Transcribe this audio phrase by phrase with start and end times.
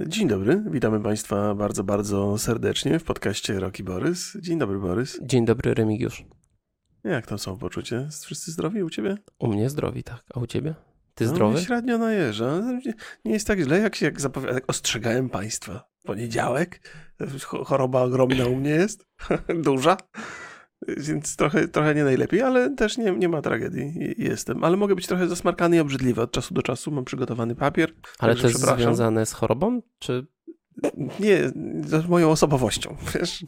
[0.00, 4.36] Dzień dobry, witamy Państwa bardzo, bardzo serdecznie w podcaście Roki Borys.
[4.40, 5.18] Dzień dobry, Borys.
[5.22, 6.24] Dzień dobry, Remigiusz.
[7.04, 8.08] Jak tam są poczucie?
[8.22, 9.16] Wszyscy zdrowi u Ciebie?
[9.38, 10.22] U mnie zdrowi, tak.
[10.34, 10.74] A u Ciebie?
[11.14, 11.60] Ty no, zdrowy?
[11.60, 12.62] średnio najeżdża.
[13.24, 14.60] Nie jest tak źle, jak się jak zapowiada.
[14.66, 15.88] Ostrzegałem Państwa.
[16.02, 16.80] Poniedziałek,
[17.64, 19.06] choroba ogromna u mnie jest,
[19.64, 19.96] duża.
[20.88, 24.14] Więc trochę, trochę nie najlepiej, ale też nie, nie ma tragedii.
[24.18, 24.64] Jestem.
[24.64, 26.90] Ale mogę być trochę zasmarkany i obrzydliwy od czasu do czasu.
[26.90, 27.92] Mam przygotowany papier.
[28.18, 29.82] Ale to jest związane z chorobą?
[29.98, 30.26] Czy
[31.20, 31.48] nie,
[31.86, 33.44] z moją osobowością, wiesz,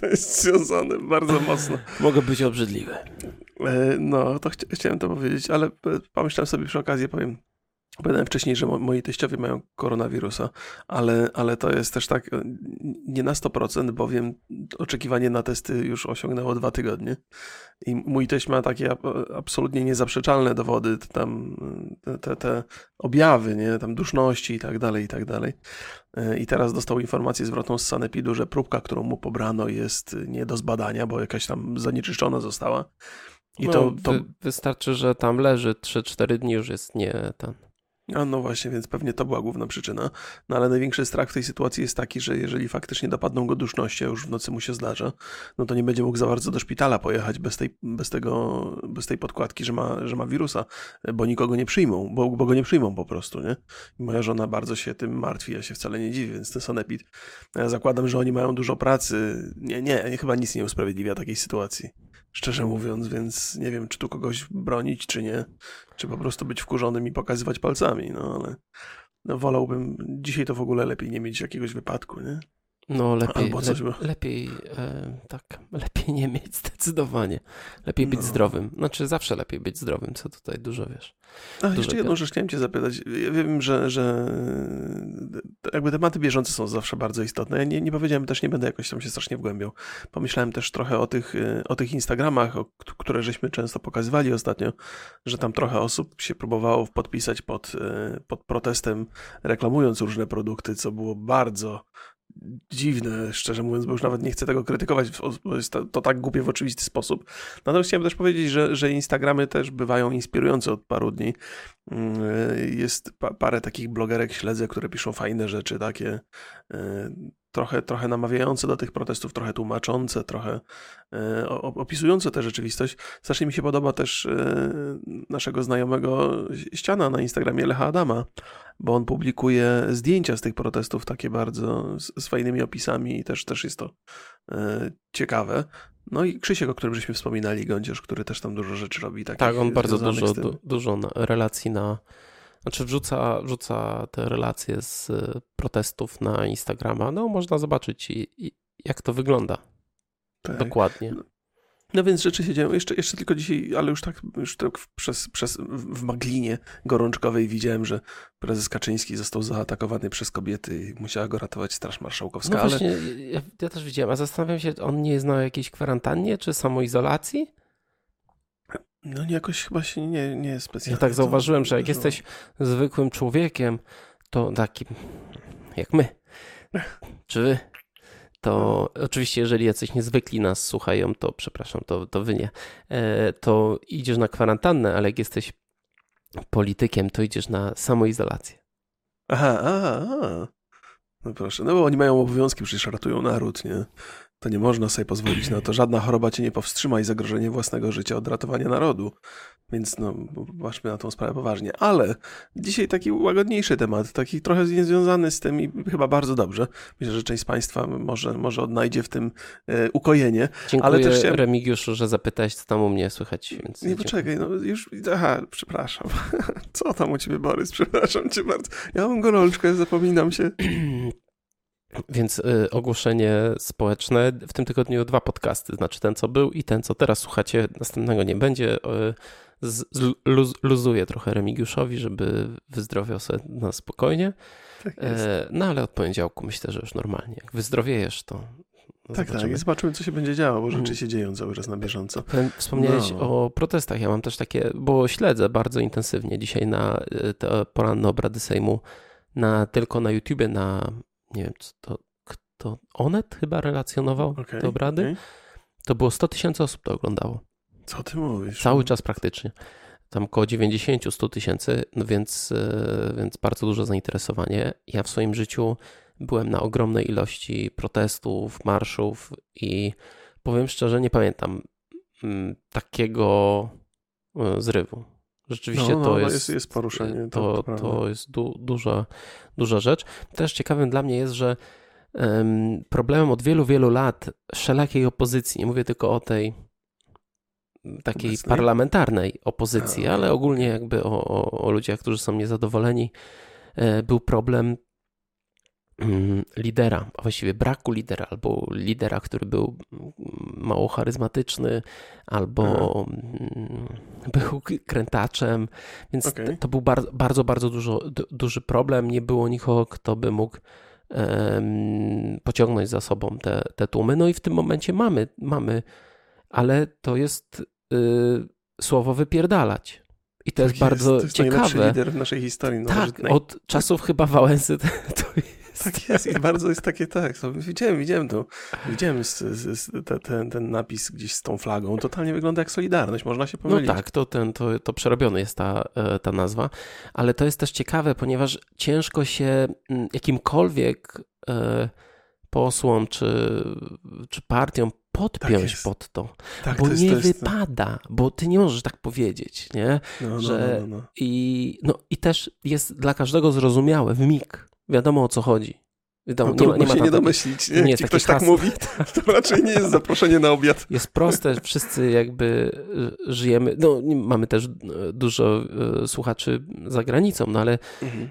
[0.00, 1.78] to jest związane bardzo mocno.
[2.00, 2.94] Mogę być obrzydliwy.
[3.60, 5.70] E, no, to chciałem to powiedzieć, ale
[6.12, 7.36] pomyślałem sobie przy okazji, powiem,
[7.96, 10.50] Powiedziałem wcześniej, że moi teściowie mają koronawirusa,
[10.88, 12.30] ale, ale to jest też tak
[13.08, 14.34] nie na 100%, bowiem
[14.78, 17.16] oczekiwanie na testy już osiągnęło dwa tygodnie.
[17.86, 18.96] I mój teść ma takie
[19.34, 21.56] absolutnie niezaprzeczalne dowody, tam
[22.20, 22.62] te, te
[22.98, 25.52] objawy, nie, tam duszności i tak dalej, i tak dalej.
[26.16, 30.46] E, I teraz dostał informację zwrotną z Sanepidu, że próbka, którą mu pobrano jest nie
[30.46, 32.84] do zbadania, bo jakaś tam zanieczyszczona została.
[33.58, 34.12] I no, to, to...
[34.12, 37.54] Wy, wystarczy, że tam leży 3-4 dni już jest nie ten
[38.14, 40.10] a no właśnie, więc pewnie to była główna przyczyna.
[40.48, 44.04] No ale największy strach w tej sytuacji jest taki, że jeżeli faktycznie dopadną go duszności,
[44.04, 45.12] a już w nocy mu się zdarza,
[45.58, 49.06] no to nie będzie mógł za bardzo do szpitala pojechać bez tej, bez tego, bez
[49.06, 50.64] tej podkładki, że ma, że ma wirusa,
[51.14, 53.56] bo nikogo nie przyjmą, bo, bo go nie przyjmą po prostu, nie?
[54.00, 57.02] I moja żona bardzo się tym martwi, ja się wcale nie dziwię, więc ten sanepid,
[57.56, 59.44] ja zakładam, że oni mają dużo pracy.
[59.56, 64.08] Nie, nie, chyba nic nie usprawiedliwia takiej sytuacji szczerze mówiąc, więc nie wiem, czy tu
[64.08, 65.44] kogoś bronić, czy nie,
[65.96, 68.56] czy po prostu być wkurzonym i pokazywać palcami, no ale
[69.24, 72.40] no, wolałbym, dzisiaj to w ogóle lepiej nie mieć jakiegoś wypadku, nie?
[72.88, 77.40] No lepiej, le, lepiej e, tak, lepiej nie mieć zdecydowanie.
[77.86, 78.26] Lepiej być no.
[78.26, 78.70] zdrowym.
[78.76, 81.14] Znaczy zawsze lepiej być zdrowym, co tutaj dużo wiesz.
[81.62, 83.00] A jeszcze jedną rzecz chciałem cię zapytać.
[83.24, 84.26] Ja wiem, że, że
[85.72, 87.58] jakby tematy bieżące są zawsze bardzo istotne.
[87.58, 89.72] Ja nie, nie powiedziałem, też nie będę jakoś tam się strasznie wgłębiał.
[90.10, 92.64] Pomyślałem też trochę o tych, e, o tych Instagramach, o,
[92.98, 94.72] które żeśmy często pokazywali ostatnio,
[95.26, 99.06] że tam trochę osób się próbowało podpisać pod, e, pod protestem,
[99.42, 101.84] reklamując różne produkty, co było bardzo
[102.72, 105.10] dziwne, szczerze mówiąc, bo już nawet nie chcę tego krytykować,
[105.44, 107.30] bo jest to, to tak głupie w oczywisty sposób.
[107.66, 111.34] Natomiast chciałem też powiedzieć, że, że Instagramy też bywają inspirujące od paru dni.
[111.90, 112.20] Mm,
[112.78, 116.20] jest pa, parę takich blogerek śledzę, które piszą fajne rzeczy, takie
[116.74, 117.10] e,
[117.52, 120.60] trochę, trochę namawiające do tych protestów, trochę tłumaczące, trochę
[121.12, 122.96] e, opisujące tę rzeczywistość.
[123.22, 124.98] Strasznie mi się podoba też e,
[125.30, 128.24] naszego znajomego ściana na Instagramie Lecha Adama,
[128.80, 133.64] bo on publikuje zdjęcia z tych protestów takie bardzo z, fajnymi opisami i też, też
[133.64, 133.90] jest to
[134.52, 135.64] e, ciekawe.
[136.10, 139.24] No i Krzysiek, o którym żeśmy wspominali, Gądzierz, który też tam dużo rzeczy robi.
[139.24, 141.98] Tak, on bardzo dużo, du, dużo relacji na
[142.62, 145.10] znaczy wrzuca, wrzuca te relacje z
[145.56, 147.12] protestów na Instagrama.
[147.12, 148.52] No można zobaczyć i, i
[148.84, 149.58] jak to wygląda.
[150.42, 150.58] Tak.
[150.58, 151.12] Dokładnie.
[151.12, 151.22] No,
[151.94, 152.72] no więc rzeczy się dzieją.
[152.72, 157.84] Jeszcze, jeszcze tylko dzisiaj, ale już tak, już tak przez, przez, w Maglinie gorączkowej widziałem,
[157.84, 158.00] że
[158.38, 162.62] prezes Kaczyński został zaatakowany przez kobiety i musiała go ratować Straż Marszałkowska.
[162.62, 163.20] No właśnie, ale...
[163.20, 167.54] ja, ja, też widziałem, a zastanawiam się, on nie jest na jakiejś kwarantannie czy samoizolacji?
[169.04, 170.94] No jakoś chyba się nie, nie specjalnie.
[170.94, 172.22] Ja tak zauważyłem, że jak jesteś
[172.60, 173.78] zwykłym człowiekiem,
[174.30, 174.88] to takim
[175.76, 176.08] jak my,
[177.26, 177.58] czy wy,
[178.40, 182.50] to oczywiście jeżeli jacyś niezwykli nas słuchają, to przepraszam, to, to wy nie,
[182.88, 185.52] e, to idziesz na kwarantannę, ale jak jesteś
[186.50, 188.58] politykiem, to idziesz na samoizolację.
[189.28, 190.48] Aha, aha, aha.
[191.24, 193.84] No proszę, no bo oni mają obowiązki, przecież ratują naród, nie?
[194.42, 195.72] To nie można sobie pozwolić na to.
[195.72, 199.12] Żadna choroba cię nie powstrzyma i zagrożenie własnego życia od ratowania narodu.
[199.72, 200.14] Więc no,
[200.62, 201.72] patrzmy na tą sprawę poważnie.
[201.78, 202.14] Ale
[202.56, 206.66] dzisiaj taki łagodniejszy temat, taki trochę niezwiązany z tym i chyba bardzo dobrze.
[207.00, 209.30] Myślę, że część z Państwa może, może odnajdzie w tym
[209.66, 210.48] e, ukojenie.
[210.68, 211.36] Dziękuję ale też chciałem...
[211.36, 213.54] Remigiuszu, że zapytałeś, co tam u mnie słychać.
[213.64, 216.08] Więc nie, poczekaj, no już, aha, przepraszam.
[216.72, 217.72] Co tam u Ciebie, Borys?
[217.72, 218.70] Przepraszam Cię bardzo.
[218.94, 220.50] Ja mam gorączkę, zapominam się.
[222.08, 224.32] Więc y, ogłoszenie społeczne.
[224.48, 227.68] W tym tygodniu dwa podcasty, znaczy ten, co był i ten, co teraz słuchacie.
[227.80, 228.76] Następnego nie będzie.
[228.76, 229.14] Y,
[229.62, 234.32] z, z, luz, luzuję trochę Remigiuszowi, żeby wyzdrowiał sobie na spokojnie.
[234.84, 237.34] Tak e, no ale od poniedziałku myślę, że już normalnie.
[237.42, 238.44] Jak wyzdrowiejesz, to
[239.06, 239.40] tak, zobaczymy.
[239.40, 239.50] tak.
[239.50, 240.94] I zobaczymy, co się będzie działo, bo rzeczy mm.
[240.94, 242.22] się dzieją cały czas na bieżąco.
[242.56, 243.44] Wspomniałeś no.
[243.44, 244.00] o protestach.
[244.00, 248.80] Ja mam też takie, bo śledzę bardzo intensywnie dzisiaj na y, te poranne obrady Sejmu,
[249.36, 250.92] na, tylko na YouTubie, na
[251.34, 255.02] nie wiem, co to, kto, Onet chyba relacjonował okay, te obrady.
[255.02, 255.16] Okay.
[255.84, 257.40] To było 100 tysięcy osób to oglądało.
[257.86, 258.62] Co ty mówisz?
[258.62, 259.52] Cały czas praktycznie.
[260.10, 264.74] tam około 90-100 tysięcy, no więc, e, więc bardzo duże zainteresowanie.
[264.86, 265.76] Ja w swoim życiu
[266.20, 269.92] byłem na ogromnej ilości protestów, marszów i
[270.42, 271.62] powiem szczerze, nie pamiętam
[272.22, 273.68] mm, takiego
[274.36, 275.04] e, zrywu.
[275.54, 277.28] Rzeczywiście no, no, to no jest, jest, jest poruszenie.
[277.30, 279.06] To, to, to jest du, duża,
[279.58, 280.04] duża rzecz.
[280.34, 281.56] Też ciekawym dla mnie jest, że
[282.14, 286.54] um, problemem od wielu, wielu lat wszelakiej opozycji, nie mówię tylko o tej
[288.04, 288.48] takiej Obecnej?
[288.48, 293.12] parlamentarnej opozycji, A, ale ogólnie jakby o, o, o ludziach, którzy są niezadowoleni,
[293.74, 294.76] e, był problem
[296.56, 299.76] lidera, a właściwie braku lidera, albo lidera, który był
[300.56, 301.82] mało charyzmatyczny,
[302.26, 302.64] albo
[303.08, 303.88] mm,
[304.50, 305.68] był krętaczem,
[306.12, 306.56] więc okay.
[306.56, 308.00] to był bardzo, bardzo, bardzo dużo,
[308.30, 309.10] duży problem.
[309.10, 310.56] Nie było nikogo, kto by mógł
[311.10, 314.16] um, pociągnąć za sobą te, te tłumy.
[314.16, 315.82] No i w tym momencie mamy, mamy
[316.52, 317.62] ale to jest
[317.92, 317.96] y,
[318.80, 320.02] słowo wypierdalać.
[320.44, 321.86] I to tak jest, jest bardzo to jest ciekawe.
[321.88, 322.80] lider w naszej historii.
[322.80, 325.24] No, tak, od czasów chyba Wałęsy to.
[325.84, 328.46] Tak jest i bardzo jest takie, tak, to widziałem, widziałem to,
[328.88, 332.70] widziałem z, z, z, te, ten, ten napis gdzieś z tą flagą, totalnie wygląda jak
[332.70, 333.88] Solidarność, można się pomylić.
[333.88, 336.70] No tak, to, ten, to, to przerobiony jest ta, e, ta nazwa,
[337.14, 341.88] ale to jest też ciekawe, ponieważ ciężko się mm, jakimkolwiek e,
[342.50, 343.62] posłom czy,
[344.30, 346.34] czy partiom podpiąć tak pod to,
[346.64, 347.22] tak, bo to jest, nie jest...
[347.22, 350.00] wypada, bo ty nie możesz tak powiedzieć, nie?
[350.20, 354.68] No, no, że no, no, I, no i też jest dla każdego zrozumiałe w mig,
[354.92, 355.82] wiadomo o co chodzi.
[356.26, 357.70] Wiadomo, no, nie, ma, nie ma się nie domyślić.
[357.70, 357.82] Nie?
[357.82, 358.70] nie Jeśli ktoś tak mówi,
[359.14, 360.86] to raczej nie jest zaproszenie na obiad.
[360.90, 362.72] Jest proste, wszyscy jakby
[363.28, 364.68] e, żyjemy, no mamy też e,
[365.12, 365.64] dużo
[366.02, 368.28] e, słuchaczy za granicą, no ale mhm.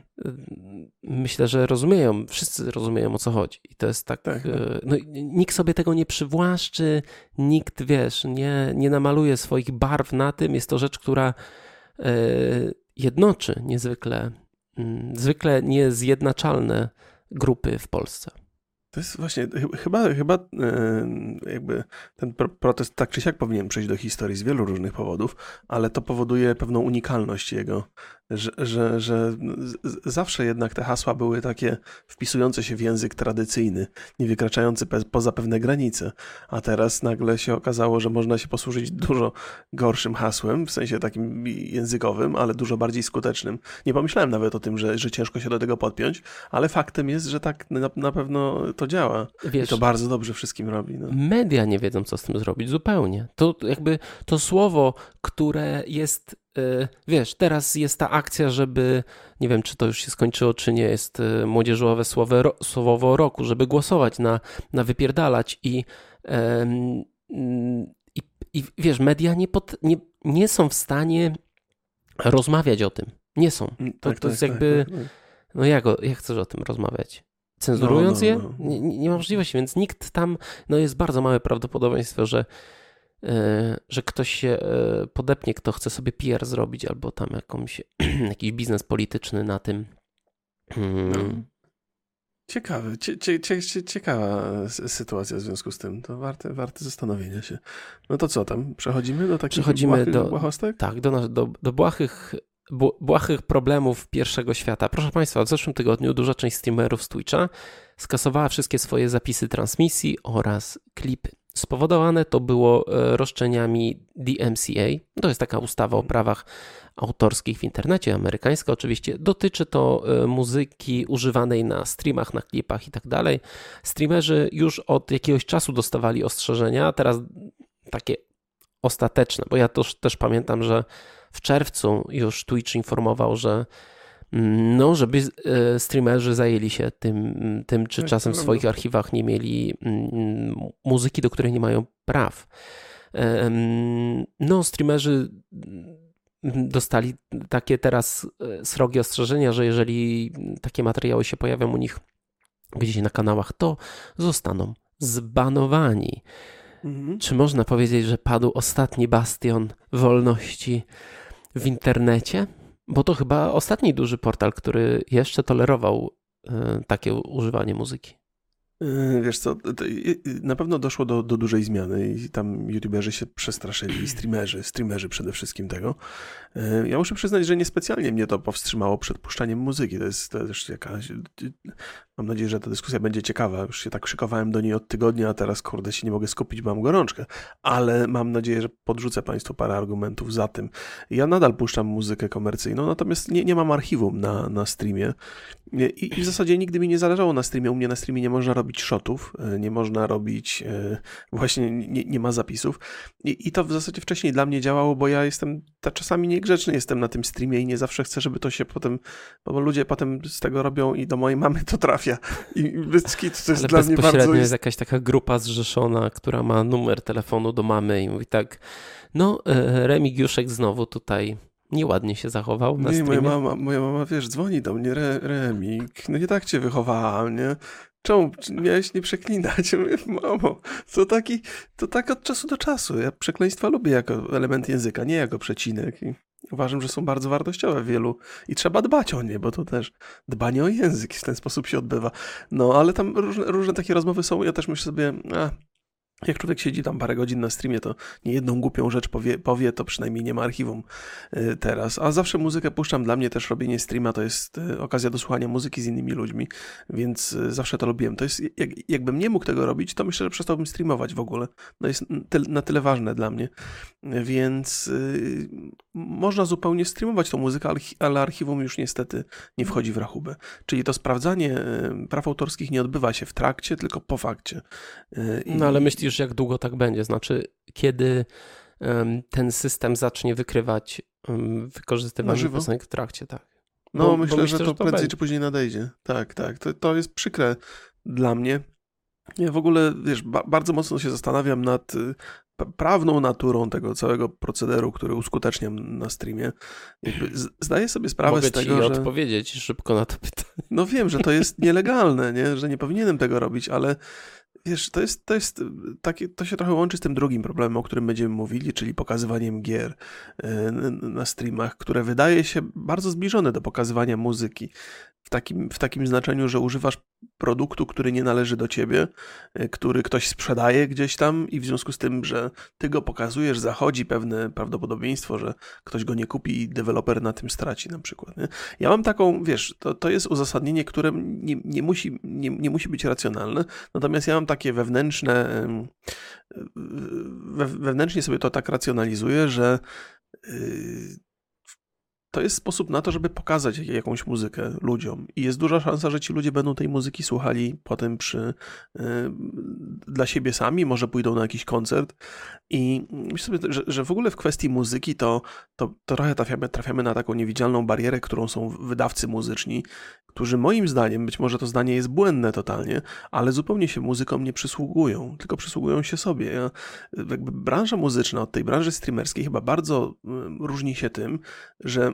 [1.04, 3.60] myślę, że rozumieją, wszyscy rozumieją o co chodzi.
[3.70, 4.52] I to jest tak, tak, tak.
[4.86, 7.02] no nikt sobie tego nie przywłaszczy,
[7.38, 10.56] nikt, wiesz, nie, nie namaluje swoich barw na tym.
[10.56, 11.34] Jest to rzecz, która
[12.96, 14.32] jednoczy niezwykle,
[15.14, 16.90] zwykle niezjednaczalne
[17.32, 18.32] grupy w Polsce.
[18.92, 19.48] To jest właśnie,
[19.78, 20.40] chyba, chyba
[21.46, 21.84] jakby
[22.16, 25.36] ten protest tak czy siak powinien przejść do historii z wielu różnych powodów,
[25.68, 27.88] ale to powoduje pewną unikalność jego
[28.32, 29.34] że, że, że
[30.06, 33.88] zawsze jednak te hasła były takie wpisujące się w język tradycyjny,
[34.20, 36.12] nie wykraczający poza pewne granice,
[36.50, 39.32] a teraz nagle się okazało, że można się posłużyć dużo
[39.74, 43.60] gorszym hasłem, w sensie takim językowym, ale dużo bardziej skutecznym.
[43.86, 47.26] Nie pomyślałem nawet o tym, że, że ciężko się do tego podpiąć, ale faktem jest,
[47.26, 49.28] że tak na, na pewno to działa.
[49.44, 50.98] Wiesz, I to bardzo dobrze wszystkim robi.
[51.00, 51.08] No.
[51.12, 53.28] Media nie wiedzą, co z tym zrobić zupełnie.
[53.36, 56.41] To jakby to słowo, które jest
[57.08, 59.04] wiesz, teraz jest ta akcja, żeby,
[59.40, 63.44] nie wiem, czy to już się skończyło, czy nie, jest y, młodzieżowe słowo, słowo roku,
[63.44, 64.40] żeby głosować na,
[64.74, 65.86] na wypierdalać i,
[68.16, 68.22] i,
[68.54, 69.96] i wiesz, media nie, pod, nie,
[70.26, 71.36] nie są w stanie
[72.26, 73.12] rozmawiać o tym.
[73.36, 73.76] Nie są.
[73.80, 75.16] Mm, to, tak, to jest tak, jakby, tak, tak, tak,
[75.56, 77.24] no jak, jak chcesz o tym rozmawiać?
[77.60, 78.66] Cenzurując no, no, no.
[78.70, 78.80] je?
[78.80, 80.38] Nie, nie ma możliwości, więc nikt tam,
[80.70, 82.46] no jest bardzo małe prawdopodobieństwo, że
[83.90, 87.82] że ktoś się e, podepnie, kto chce sobie PR zrobić, albo tam jakąś,
[88.30, 89.86] jakiś biznes polityczny na tym.
[90.78, 91.44] No.
[92.52, 96.02] Ciekawe, cie, cie, cie, ciekawa sytuacja w związku z tym.
[96.02, 97.58] To warte, warte zastanowienia się.
[98.10, 98.76] No to co tam?
[98.76, 100.78] Przechodzimy do takich Przechodzimy błahych, do, błahostek?
[100.78, 102.36] Tak, do, do, do błahych,
[103.02, 104.90] błahych problemów pierwszego świata.
[104.90, 107.50] Proszę Państwa, w zeszłym tygodniu duża część streamerów z Twitcha
[107.98, 111.32] skasowała wszystkie swoje zapisy transmisji oraz klipy.
[111.56, 114.88] Spowodowane to było e, roszczeniami DMCA.
[115.22, 116.46] To jest taka ustawa o prawach
[116.96, 119.18] autorskich w internecie, amerykańska oczywiście.
[119.20, 123.40] Dotyczy to e, muzyki używanej na streamach, na klipach i tak dalej.
[123.84, 127.18] Streamerzy już od jakiegoś czasu dostawali ostrzeżenia, a teraz
[127.92, 128.16] takie
[128.82, 130.84] ostateczne, bo ja też, też pamiętam, że
[131.32, 133.66] w czerwcu już Twitch informował, że
[134.78, 139.24] no, żeby e, streamerzy zajęli się tym, tym czy tak, czasem w swoich archiwach nie
[139.24, 142.48] mieli mm, muzyki, do której nie mają praw.
[144.40, 145.30] No, streamerzy
[146.44, 147.14] dostali
[147.50, 152.00] takie teraz e, srogie ostrzeżenia, że jeżeli takie materiały się pojawią u nich
[152.76, 153.78] gdzieś na kanałach, to
[154.18, 156.24] zostaną zbanowani.
[156.86, 157.20] Mhm.
[157.20, 160.84] Czy można powiedzieć, że padł ostatni bastion wolności
[161.56, 162.48] w internecie?
[162.88, 166.10] Bo to chyba ostatni duży portal, który jeszcze tolerował
[166.48, 168.21] e, takie używanie muzyki.
[168.82, 169.56] Yy, wiesz co,
[170.42, 175.32] na pewno doszło do, do dużej zmiany i tam youtuberzy się przestraszyli, streamerzy, streamerzy przede
[175.32, 175.96] wszystkim tego.
[176.56, 180.00] Yy, ja muszę przyznać, że niespecjalnie mnie to powstrzymało przed puszczaniem muzyki.
[180.00, 181.12] To jest, też jakaś...
[182.18, 183.62] Mam nadzieję, że ta dyskusja będzie ciekawa.
[183.62, 186.62] Już się tak szykowałem do niej od tygodnia, a teraz kurde się nie mogę skupić,
[186.62, 187.26] mam gorączkę.
[187.62, 190.70] Ale mam nadzieję, że podrzucę Państwu parę argumentów za tym.
[191.10, 195.14] Ja nadal puszczam muzykę komercyjną, natomiast nie, nie mam archiwum na, na streamie.
[195.74, 197.72] I, I w zasadzie nigdy mi nie zależało na streamie.
[197.72, 200.98] U mnie na streamie nie można robić robić shotów, e, nie można robić, e,
[201.32, 202.80] właśnie nie, nie ma zapisów.
[203.24, 205.62] I, I, to w zasadzie wcześniej dla mnie działało, bo ja jestem
[205.94, 209.00] czasami niegrzeczny jestem na tym streamie i nie zawsze chcę, żeby to się potem,
[209.46, 212.18] bo ludzie potem z tego robią i do mojej mamy to trafia.
[212.56, 214.34] I Bycki to jest Ale dla mnie bardzo...
[214.34, 218.60] jest jakaś taka grupa zrzeszona, która ma numer telefonu do mamy i mówi tak,
[219.14, 221.38] no e, Remigiuszek znowu tutaj
[221.72, 226.10] nieładnie się zachował na nie, moja mama, moja mama, wiesz, dzwoni do mnie, Re, Remik,
[226.10, 227.56] no nie tak cię wychowałam, nie?
[228.02, 229.74] Czemu miałeś nie przeklinać?
[229.74, 230.62] Mówię, mamo,
[230.94, 231.42] to taki,
[231.76, 233.00] to tak od czasu do czasu.
[233.00, 236.04] Ja przekleństwa lubię jako element języka, nie jako przecinek.
[236.04, 236.14] I
[236.52, 238.18] uważam, że są bardzo wartościowe wielu
[238.48, 239.92] i trzeba dbać o nie, bo to też
[240.28, 242.12] dbanie o język w ten sposób się odbywa.
[242.52, 244.44] No, ale tam różne, różne takie rozmowy są.
[244.44, 245.50] Ja też myślę sobie, a,
[246.28, 249.74] jak człowiek siedzi tam parę godzin na streamie, to nie jedną głupią rzecz powie, powie,
[249.74, 250.84] to przynajmniej nie ma archiwum
[251.38, 252.00] y, teraz.
[252.00, 253.04] A zawsze muzykę puszczam.
[253.04, 256.48] Dla mnie też robienie streama to jest y, okazja do słuchania muzyki z innymi ludźmi,
[256.90, 258.16] więc y, zawsze to lubiłem.
[258.16, 261.48] To jest, jak, jakbym nie mógł tego robić, to myślę, że przestałbym streamować w ogóle.
[261.82, 262.06] No jest
[262.48, 263.50] na tyle ważne dla mnie.
[264.04, 264.90] Więc
[265.94, 269.24] można zupełnie streamować tą muzykę, ale archiwum już niestety
[269.58, 270.36] nie wchodzi w rachubę.
[270.66, 271.56] Czyli to sprawdzanie
[272.10, 274.62] praw autorskich nie odbywa się w trakcie, tylko po fakcie.
[275.46, 277.04] no ale myślisz, myślisz, jak długo tak będzie?
[277.04, 278.26] Znaczy, kiedy
[279.30, 281.02] ten system zacznie wykrywać
[281.76, 283.48] wykorzystywanie piosenek w trakcie, tak?
[283.94, 285.08] No, bo, myślę, bo myślę, że to, to prędzej będzie.
[285.08, 285.90] czy później nadejdzie.
[286.04, 286.60] Tak, tak.
[286.60, 287.56] To, to jest przykre
[288.06, 288.60] dla mnie.
[289.38, 292.16] Ja w ogóle, wiesz, ba bardzo mocno się zastanawiam nad y,
[292.78, 296.52] prawną naturą tego całego procederu, który uskuteczniam na streamie.
[297.60, 298.86] Zdaję sobie sprawę Mogę z tego, ci że...
[298.86, 300.68] odpowiedzieć szybko na to pytanie.
[300.72, 302.58] No wiem, że to jest nielegalne, nie?
[302.58, 303.96] że nie powinienem tego robić, ale
[304.66, 305.64] Wiesz, to jest, to jest
[306.02, 309.62] takie, to się trochę łączy z tym drugim problemem, o którym będziemy mówili, czyli pokazywaniem
[309.62, 309.96] gier
[310.44, 314.70] e, na streamach, które wydaje się bardzo zbliżone do pokazywania muzyki
[315.24, 316.98] w takim, w takim znaczeniu, że używasz
[317.38, 319.08] produktu, który nie należy do ciebie,
[319.54, 323.60] e, który ktoś sprzedaje gdzieś tam i w związku z tym, że ty go pokazujesz,
[323.60, 328.38] zachodzi pewne prawdopodobieństwo, że ktoś go nie kupi i deweloper na tym straci na przykład.
[328.38, 328.48] Nie?
[328.80, 332.90] Ja mam taką, wiesz, to, to jest uzasadnienie, które nie, nie, musi, nie, nie musi
[332.90, 335.68] być racjonalne, natomiast ja mam takie wewnętrzne,
[337.56, 339.80] wewnętrznie sobie to tak racjonalizuję, że
[340.48, 341.31] y,
[342.32, 345.28] to jest sposób na to, żeby pokazać jakąś muzykę ludziom.
[345.36, 348.54] I jest duża szansa, że ci ludzie będą tej muzyki słuchali potem przy,
[349.00, 349.02] y,
[350.08, 352.14] dla siebie sami, może pójdą na jakiś koncert.
[352.70, 355.42] I myślę sobie, że, że w ogóle w kwestii muzyki to,
[355.76, 359.84] to, to trochę trafiamy, trafiamy na taką niewidzialną barierę, którą są wydawcy muzyczni,
[360.28, 364.54] którzy moim zdaniem, być może to zdanie jest błędne totalnie, ale zupełnie się muzykom nie
[364.54, 366.52] przysługują, tylko przysługują się sobie.
[366.52, 366.72] Ja,
[367.30, 371.40] jakby branża muzyczna od tej branży streamerskiej chyba bardzo mm, różni się tym,
[371.80, 372.14] że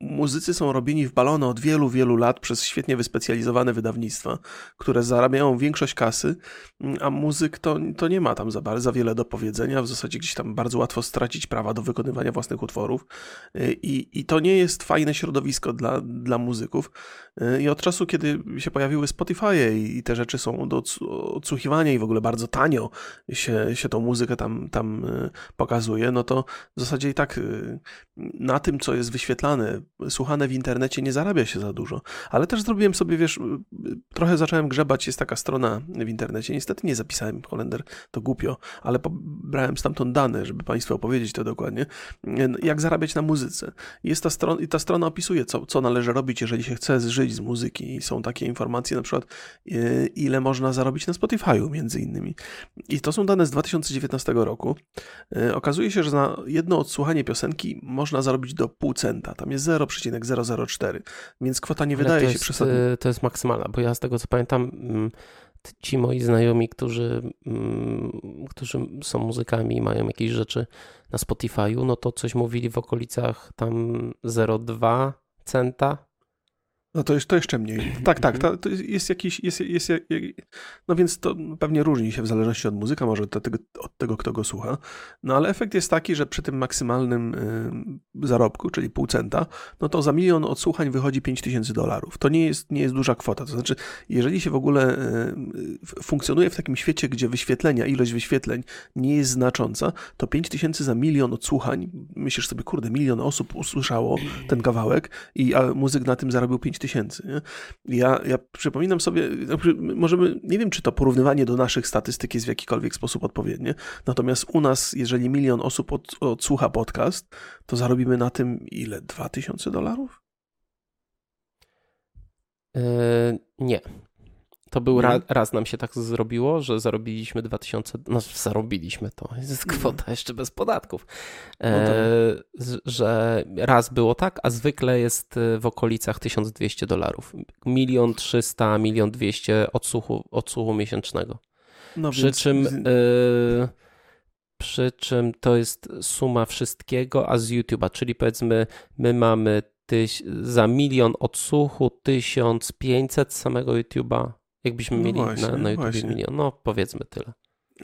[0.00, 4.38] Muzycy są robieni w balony od wielu, wielu lat przez świetnie wyspecjalizowane wydawnictwa,
[4.76, 6.36] które zarabiają większość kasy,
[7.00, 9.82] a muzyk to, to nie ma tam za, za wiele do powiedzenia.
[9.82, 13.06] W zasadzie gdzieś tam bardzo łatwo stracić prawa do wykonywania własnych utworów.
[13.82, 16.90] I, i to nie jest fajne środowisko dla, dla muzyków.
[17.60, 20.82] I od czasu, kiedy się pojawiły Spotify i te rzeczy są do
[21.34, 22.90] odsłuchiwania i w ogóle bardzo tanio
[23.32, 26.44] się, się tą muzykę tam, tam e, pokazuje, no to
[26.76, 27.40] w zasadzie i tak
[28.34, 32.00] na tym, co jest wyświetlane słuchane w internecie nie zarabia się za dużo.
[32.30, 33.38] Ale też zrobiłem sobie, wiesz,
[34.14, 38.98] trochę zacząłem grzebać, jest taka strona w internecie, niestety nie zapisałem Holender, to głupio, ale
[39.44, 41.86] brałem stamtąd dane, żeby Państwu opowiedzieć to dokładnie,
[42.62, 43.72] jak zarabiać na muzyce.
[44.04, 47.34] Jest ta strona, i ta strona opisuje, co, co należy robić, jeżeli się chce żyć
[47.34, 49.26] z muzyki i są takie informacje, na przykład
[49.70, 52.34] e, ile można zarobić na Spotify'u między innymi.
[52.88, 54.76] I to są dane z 2019 roku.
[55.54, 59.34] Okazuje się, że na jedno odsłuchanie piosenki można zarobić do pół centa.
[59.34, 61.02] Tam jest 0, 0,004,
[61.40, 62.74] więc kwota nie Ale wydaje się przesadna.
[62.74, 65.10] Y, to jest maksymalna, bo ja z tego co pamiętam, mm,
[65.82, 68.20] ci moi znajomi, którzy, mm,
[68.50, 70.66] którzy są muzykami i mają jakieś rzeczy
[71.10, 73.72] na Spotify'u, no to coś mówili w okolicach tam
[74.24, 75.12] 0,2
[75.44, 76.07] centa
[76.98, 77.78] No to, to jeszcze mniej.
[78.04, 78.38] Tak, tak.
[78.38, 79.40] To, to jest jakiś.
[79.40, 80.04] Jest, jest, jest,
[80.88, 84.16] no więc to pewnie różni się w zależności od muzyka, może od tego, od tego,
[84.16, 84.78] kto go słucha.
[85.22, 87.34] No ale efekt jest taki, że przy tym maksymalnym
[88.24, 89.46] y, zarobku, czyli pół centa,
[89.80, 92.18] no to za milion odsłuchań wychodzi 5 tysięcy dolarów.
[92.18, 93.44] To nie jest, nie jest duża kwota.
[93.44, 93.76] To znaczy,
[94.08, 98.64] jeżeli się w ogóle y, funkcjonuje w takim świecie, gdzie wyświetlenia, ilość wyświetleń
[98.96, 104.16] nie jest znacząca, to 5 tysięcy za milion odsłuchań, myślisz sobie, kurde, milion osób usłyszało
[104.48, 107.40] ten kawałek i a muzyk na tym zarobił 5 tysięcy.
[107.84, 109.28] Ja, ja przypominam sobie,
[109.76, 113.74] możemy, nie wiem, czy to porównywanie do naszych statystyk jest w jakikolwiek sposób odpowiednie,
[114.06, 119.00] natomiast u nas, jeżeli milion osób od, odsłucha podcast, to zarobimy na tym ile?
[119.00, 120.22] 2000 dolarów?
[122.74, 123.80] Yy, nie.
[124.70, 129.66] To był ra, raz nam się tak zrobiło, że zarobiliśmy 2000, no zarobiliśmy to, jest
[129.66, 131.06] kwota jeszcze bez podatków,
[131.60, 132.36] no e,
[132.86, 137.32] że raz było tak, a zwykle jest w okolicach 1200 dolarów.
[137.66, 141.38] Milion 300, milion 200 odsłuchu, odsłuchu miesięcznego.
[141.96, 142.38] No przy więc...
[142.38, 142.66] czym...
[142.66, 143.68] E,
[144.58, 148.66] przy czym to jest suma wszystkiego, a z YouTube'a, czyli powiedzmy
[148.98, 154.32] my mamy tyś, za milion odsłuchu 1500 z samego YouTube'a
[154.68, 156.08] Jakbyśmy no mieli właśnie, na, na YouTube właśnie.
[156.08, 157.32] milion, no powiedzmy tyle.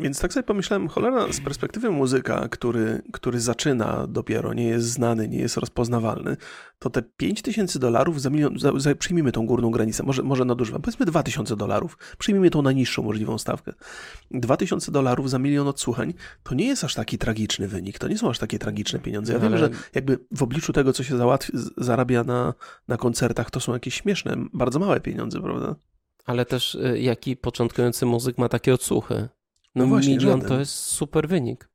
[0.01, 5.29] Więc tak sobie pomyślałem, cholera, z perspektywy muzyka, który, który zaczyna dopiero, nie jest znany,
[5.29, 6.37] nie jest rozpoznawalny,
[6.79, 10.83] to te 5000 dolarów za milion, za, za, przyjmijmy tą górną granicę, może, może nadużywam,
[10.83, 13.73] powiedzmy 2000 dolarów, przyjmijmy tą najniższą możliwą stawkę.
[14.31, 18.31] 2000 dolarów za milion odsłuchań to nie jest aż taki tragiczny wynik, to nie są
[18.31, 19.33] aż takie tragiczne pieniądze.
[19.33, 22.55] Ja no, wiem, że jakby w obliczu tego, co się załatwi, zarabia na,
[22.89, 25.75] na koncertach, to są jakieś śmieszne, bardzo małe pieniądze, prawda?
[26.25, 29.15] Ale też y, jaki początkujący muzyk ma takie odsłuchy?
[29.15, 30.49] No, no właśnie, milion żaden.
[30.49, 31.71] to jest super wynik.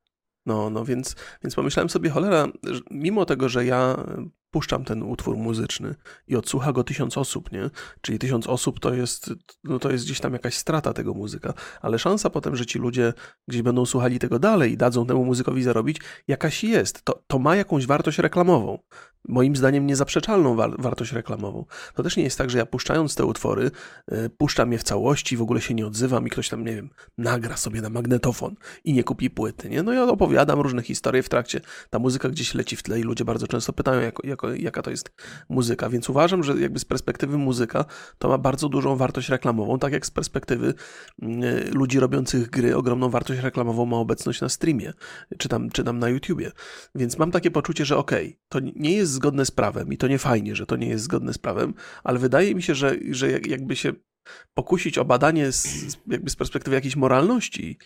[0.45, 2.47] No, no więc, więc pomyślałem sobie, cholera,
[2.91, 4.05] mimo tego, że ja
[4.51, 5.95] puszczam ten utwór muzyczny
[6.27, 7.69] i odsłucha go tysiąc osób, nie?
[8.01, 11.99] Czyli tysiąc osób to jest, no to jest gdzieś tam jakaś strata tego muzyka, ale
[11.99, 13.13] szansa potem, że ci ludzie
[13.47, 17.01] gdzieś będą słuchali tego dalej i dadzą temu muzykowi zarobić, jakaś jest.
[17.01, 18.79] To, to ma jakąś wartość reklamową
[19.27, 21.65] moim zdaniem niezaprzeczalną war wartość reklamową.
[21.95, 23.71] To też nie jest tak, że ja puszczając te utwory,
[24.11, 26.89] y, puszczam je w całości, w ogóle się nie odzywam i ktoś tam, nie wiem,
[27.17, 29.83] nagra sobie na magnetofon i nie kupi płyty, nie?
[29.83, 33.25] No ja opowiadam różne historie w trakcie, ta muzyka gdzieś leci w tle i ludzie
[33.25, 35.11] bardzo często pytają, jako, jako, jaka to jest
[35.49, 37.85] muzyka, więc uważam, że jakby z perspektywy muzyka
[38.17, 40.73] to ma bardzo dużą wartość reklamową, tak jak z perspektywy
[41.23, 41.25] y,
[41.71, 44.93] ludzi robiących gry ogromną wartość reklamową ma obecność na streamie,
[45.37, 46.51] czy tam, czy tam na YouTubie.
[46.95, 49.93] Więc mam takie poczucie, że okej, okay, to nie jest jest zgodne z prawem.
[49.93, 51.73] I to nie fajnie, że to nie jest zgodne z prawem,
[52.03, 53.93] ale wydaje mi się, że, że jakby się
[54.53, 57.77] pokusić o badanie z, jakby z perspektywy jakiejś moralności,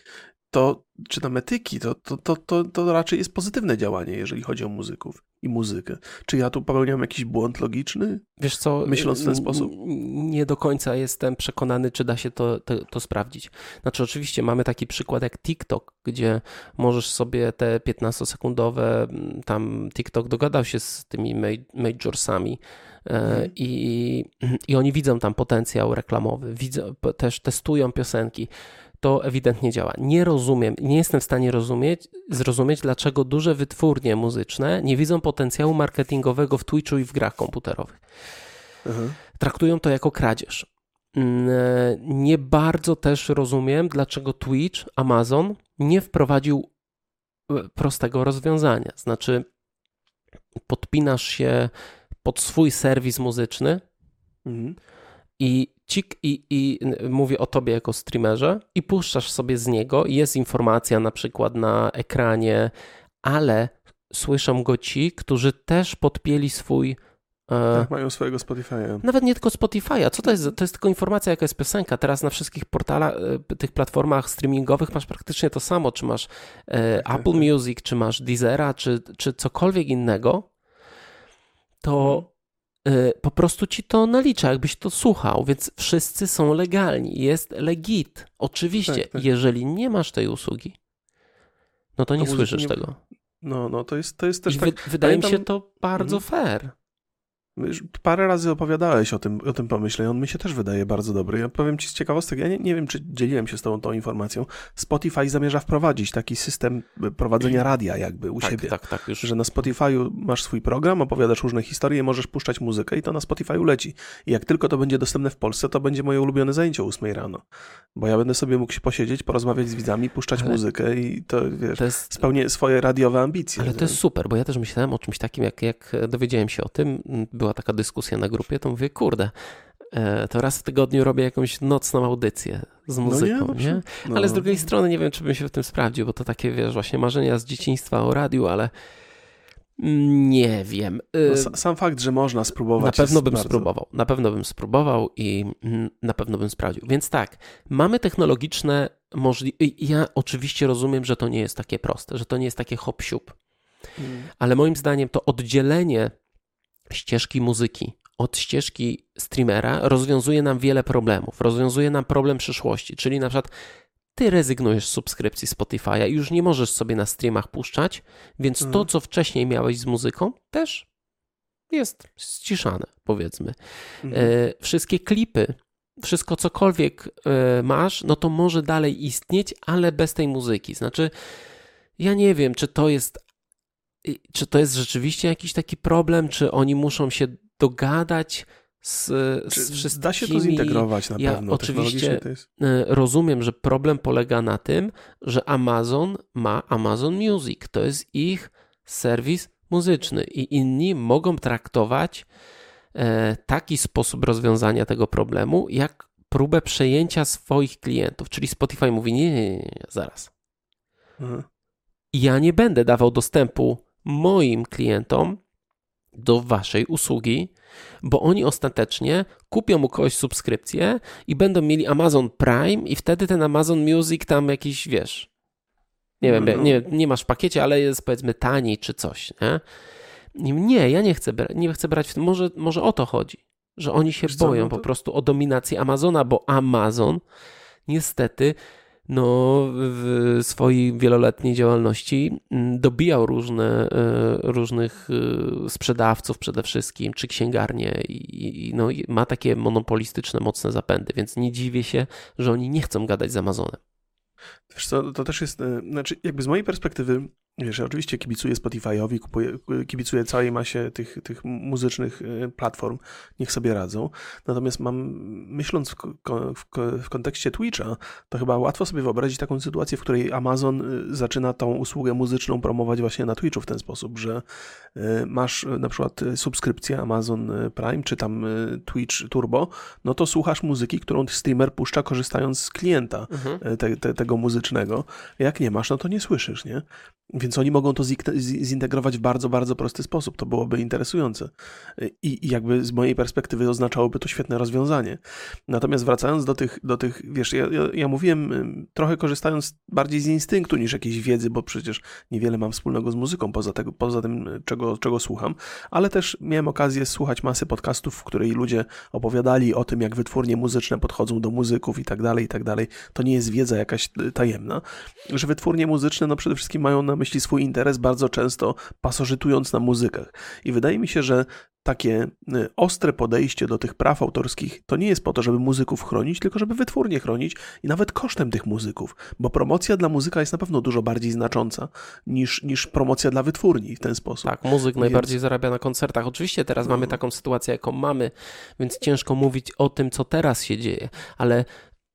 [0.53, 4.65] to, czy tam etyki, to, to, to, to, to raczej jest pozytywne działanie, jeżeli chodzi
[4.65, 5.97] o muzyków i muzykę.
[6.25, 8.19] Czy ja tu popełniam jakiś błąd logiczny?
[8.41, 9.71] Wiesz co, myśląc w ten sposób?
[10.15, 13.51] Nie do końca jestem przekonany, czy da się to, to, to, sprawdzić.
[13.81, 16.41] Znaczy, oczywiście mamy taki przykład jak TikTok, gdzie
[16.77, 19.07] możesz sobie te 15-sekundowe,
[19.45, 21.35] tam TikTok dogadał się z tymi
[21.73, 22.59] majorsami.
[23.09, 23.51] E, mhm.
[23.55, 24.25] I,
[24.67, 28.47] I oni widzą tam potencjał reklamowy, widzą, też testują piosenki
[29.03, 29.93] to ewidentnie działa.
[29.97, 35.73] Nie rozumiem, nie jestem w stanie rozumieć, zrozumieć, dlaczego duże wytwórnie muzyczne nie widzą potencjału
[35.73, 37.99] marketingowego w Twitchu i w grach komputerowych.
[38.85, 39.13] Mhm.
[39.39, 40.73] Traktują to jako kradzież.
[41.15, 41.49] Mm,
[42.01, 46.71] nie bardzo też rozumiem, dlaczego Twitch, Amazon nie wprowadził
[47.51, 48.91] e, prostego rozwiązania.
[48.95, 49.43] Znaczy,
[50.67, 51.69] podpinasz się
[52.23, 53.81] pod swój serwis muzyczny
[54.45, 54.75] mhm.
[55.39, 60.35] I cik i, i mówię o tobie jako streamerze i puszczasz sobie z niego, jest
[60.35, 62.71] informacja na przykład na ekranie,
[63.21, 63.69] ale
[64.13, 66.95] słyszą go ci, którzy też podpięli swój
[67.51, 68.99] e, tak, mają swojego Spotify'a.
[69.03, 70.11] Nawet nie tylko Spotify'a.
[70.11, 70.43] Co to jest?
[70.55, 71.97] To jest tylko informacja, jaka jest piosenka.
[71.97, 73.13] Teraz na wszystkich portalach,
[73.51, 75.91] e, tych platformach streamingowych masz praktycznie to samo.
[75.91, 76.27] Czy masz
[76.67, 77.41] e, tak, Apple tak.
[77.41, 80.51] Music, czy masz Deezera, czy, czy cokolwiek innego,
[81.81, 82.32] to mhm.
[83.21, 87.21] Po prostu ci to nalicza, jakbyś to słuchał, więc wszyscy są legalni.
[87.21, 88.25] Jest legit.
[88.37, 89.23] Oczywiście, tak, tak.
[89.23, 90.73] jeżeli nie masz tej usługi,
[91.97, 92.67] no to nie to słyszysz nie...
[92.67, 92.95] tego.
[93.41, 94.89] No, no to jest, to jest też I tak.
[94.89, 95.31] wydaje Pamiętam...
[95.31, 96.45] mi się to bardzo mhm.
[96.45, 96.69] fair.
[97.57, 100.85] Już parę razy opowiadałeś o tym, o tym pomyśle i on mi się też wydaje
[100.85, 101.39] bardzo dobry.
[101.39, 103.91] Ja powiem ci z ciekawostek, ja nie, nie wiem, czy dzieliłem się z tobą tą
[103.91, 104.45] informacją.
[104.75, 106.83] Spotify zamierza wprowadzić taki system
[107.17, 108.69] prowadzenia radia jakby u tak, siebie.
[108.69, 109.19] Tak, tak, już.
[109.19, 113.19] Że na Spotify'u masz swój program, opowiadasz różne historie, możesz puszczać muzykę i to na
[113.19, 113.93] Spotify'u leci.
[114.25, 117.11] I jak tylko to będzie dostępne w Polsce, to będzie moje ulubione zajęcie o 8
[117.11, 117.41] rano.
[117.95, 121.41] Bo ja będę sobie mógł się posiedzieć, porozmawiać z widzami, puszczać ale muzykę i to,
[121.51, 122.13] wiesz, to jest...
[122.13, 123.63] spełnię swoje radiowe ambicje.
[123.63, 126.63] Ale to jest super, bo ja też myślałem o czymś takim, jak, jak dowiedziałem się
[126.63, 127.03] o tym,
[127.43, 129.29] była taka dyskusja na grupie, to mówię, kurde,
[129.91, 133.65] e, to raz w tygodniu robię jakąś nocną audycję z muzyką, no nie?
[133.65, 133.81] nie?
[134.09, 134.15] No.
[134.15, 136.51] Ale z drugiej strony nie wiem, czy bym się w tym sprawdził, bo to takie,
[136.51, 138.69] wiesz, właśnie marzenia z dzieciństwa o radiu, ale
[139.79, 141.01] nie wiem.
[141.13, 142.97] No, sam fakt, że można spróbować.
[142.97, 143.49] Na pewno bym bardzo...
[143.49, 143.87] spróbował.
[143.93, 146.87] Na pewno bym spróbował i mm, na pewno bym sprawdził.
[146.87, 147.37] Więc tak,
[147.69, 149.75] mamy technologiczne możliwości.
[149.79, 153.01] Ja oczywiście rozumiem, że to nie jest takie proste, że to nie jest takie hop
[153.01, 153.33] siup.
[153.97, 154.23] Hmm.
[154.39, 156.11] Ale moim zdaniem to oddzielenie
[156.93, 161.41] ścieżki muzyki od ścieżki streamera rozwiązuje nam wiele problemów.
[161.41, 163.51] Rozwiązuje nam problem przyszłości, czyli na przykład
[164.15, 168.03] ty rezygnujesz z subskrypcji Spotify'a i już nie możesz sobie na streamach puszczać,
[168.39, 168.87] więc to, mhm.
[168.87, 170.87] co wcześniej miałeś z muzyką, też
[171.71, 173.53] jest ściszane, powiedzmy.
[174.03, 174.23] Mhm.
[174.25, 175.53] E, wszystkie klipy,
[176.03, 180.75] wszystko cokolwiek e, masz, no to może dalej istnieć, ale bez tej muzyki.
[180.75, 181.09] Znaczy,
[181.99, 183.19] ja nie wiem, czy to jest
[184.33, 187.27] czy to jest rzeczywiście jakiś taki problem, czy oni muszą się
[187.59, 188.45] dogadać
[188.83, 189.05] z,
[189.53, 190.03] z wszystkimi.
[190.03, 191.53] Da się to zintegrować na ja pewno.
[191.53, 192.19] Oczywiście.
[192.61, 197.59] E, rozumiem, że problem polega na tym, że Amazon ma Amazon Music.
[197.71, 198.51] To jest ich
[198.85, 202.25] serwis muzyczny i inni mogą traktować
[202.95, 208.29] e, taki sposób rozwiązania tego problemu, jak próbę przejęcia swoich klientów.
[208.29, 210.31] Czyli Spotify mówi: Nie, nie, nie, nie zaraz.
[211.19, 211.43] Mhm.
[212.13, 215.37] Ja nie będę dawał dostępu moim klientom
[216.13, 217.53] do waszej usługi,
[218.03, 223.41] bo oni ostatecznie kupią u kogoś subskrypcję i będą mieli Amazon Prime i wtedy ten
[223.41, 225.33] Amazon Music tam jakiś, wiesz,
[226.21, 226.63] nie wiem, no.
[226.63, 229.59] nie, nie masz w pakiecie, ale jest powiedzmy taniej czy coś, nie?
[230.53, 233.37] Nie, ja nie chcę, nie chcę brać w tym, może, może o to chodzi,
[233.77, 234.75] że oni się Wiesz boją co, no to...
[234.75, 237.19] po prostu o dominację Amazona, bo Amazon
[237.87, 238.55] niestety
[239.09, 245.07] no, w swojej wieloletniej działalności mm, dobijał różne, e, różnych
[245.65, 251.51] e, sprzedawców przede wszystkim, czy księgarnie i, no, ma takie monopolistyczne, mocne zapędy, więc nie
[251.51, 253.81] dziwię się, że oni nie chcą gadać z Amazonem.
[254.75, 258.53] Wiesz co, to też jest, e, znaczy jakby z mojej perspektywy Wiesz, ja oczywiście kibicuję
[258.53, 262.97] Spotify'owi, kupuję, kibicuję całej masie tych, tych muzycznych y, platform,
[263.39, 264.09] niech sobie radzą.
[264.47, 264.95] Natomiast mam,
[265.47, 265.95] myśląc w,
[266.55, 266.65] w,
[267.03, 267.97] w, kontekście Twitcha,
[268.29, 272.61] to chyba łatwo sobie wyobrazić taką sytuację, w której Amazon y, zaczyna tą usługę muzyczną
[272.61, 274.41] promować właśnie na Twitchu w ten sposób, że
[274.97, 278.45] y, masz na przykład subskrypcję Amazon Prime, czy tam
[278.85, 279.67] Twitch Turbo,
[280.03, 283.77] no to słuchasz muzyki, którą streamer puszcza korzystając z klienta mhm.
[283.77, 285.03] te, te, tego muzycznego.
[285.39, 286.81] Jak nie masz, no to nie słyszysz, nie?
[287.33, 288.03] Więc oni mogą to
[288.37, 290.37] zintegrować w bardzo, bardzo prosty sposób.
[290.37, 291.49] To byłoby interesujące.
[292.21, 295.17] I, jakby z mojej perspektywy oznaczałoby to świetne rozwiązanie.
[295.67, 298.51] Natomiast wracając do tych, do tych wiesz, ja, ja, mówiłem
[298.93, 303.51] trochę korzystając bardziej z instynktu niż jakiejś wiedzy, bo przecież niewiele mam wspólnego z muzyką
[303.51, 305.55] poza, tego, poza tym, czego, czego słucham,
[305.91, 310.57] ale też miałem okazję słuchać masy podcastów, w której ludzie opowiadali o tym, jak wytwórnie
[310.57, 312.87] muzyczne podchodzą do muzyków i tak dalej, i tak dalej.
[313.13, 314.81] To nie jest wiedza jakaś tajemna,
[315.29, 319.79] że wytwórnie muzyczne no przede wszystkim mają na myśli swój interes, bardzo często pasożytując na
[319.79, 320.33] muzykach.
[320.65, 321.45] I wydaje mi się, że
[321.83, 326.03] takie y, ostre podejście do tych praw autorskich to nie jest po to, żeby muzyków
[326.03, 330.51] chronić, tylko żeby wytwórnie chronić i nawet kosztem tych muzyków, bo promocja dla muzyka jest
[330.51, 331.87] na pewno dużo bardziej znacząca
[332.27, 334.49] niż, niż promocja dla wytwórni w ten sposób.
[334.49, 335.01] Tak, muzyk więc...
[335.01, 336.27] najbardziej zarabia na koncertach.
[336.27, 336.93] Oczywiście teraz no.
[336.93, 338.31] mamy taką sytuację, jaką mamy,
[338.79, 341.65] więc ciężko mówić o tym, co teraz się dzieje, ale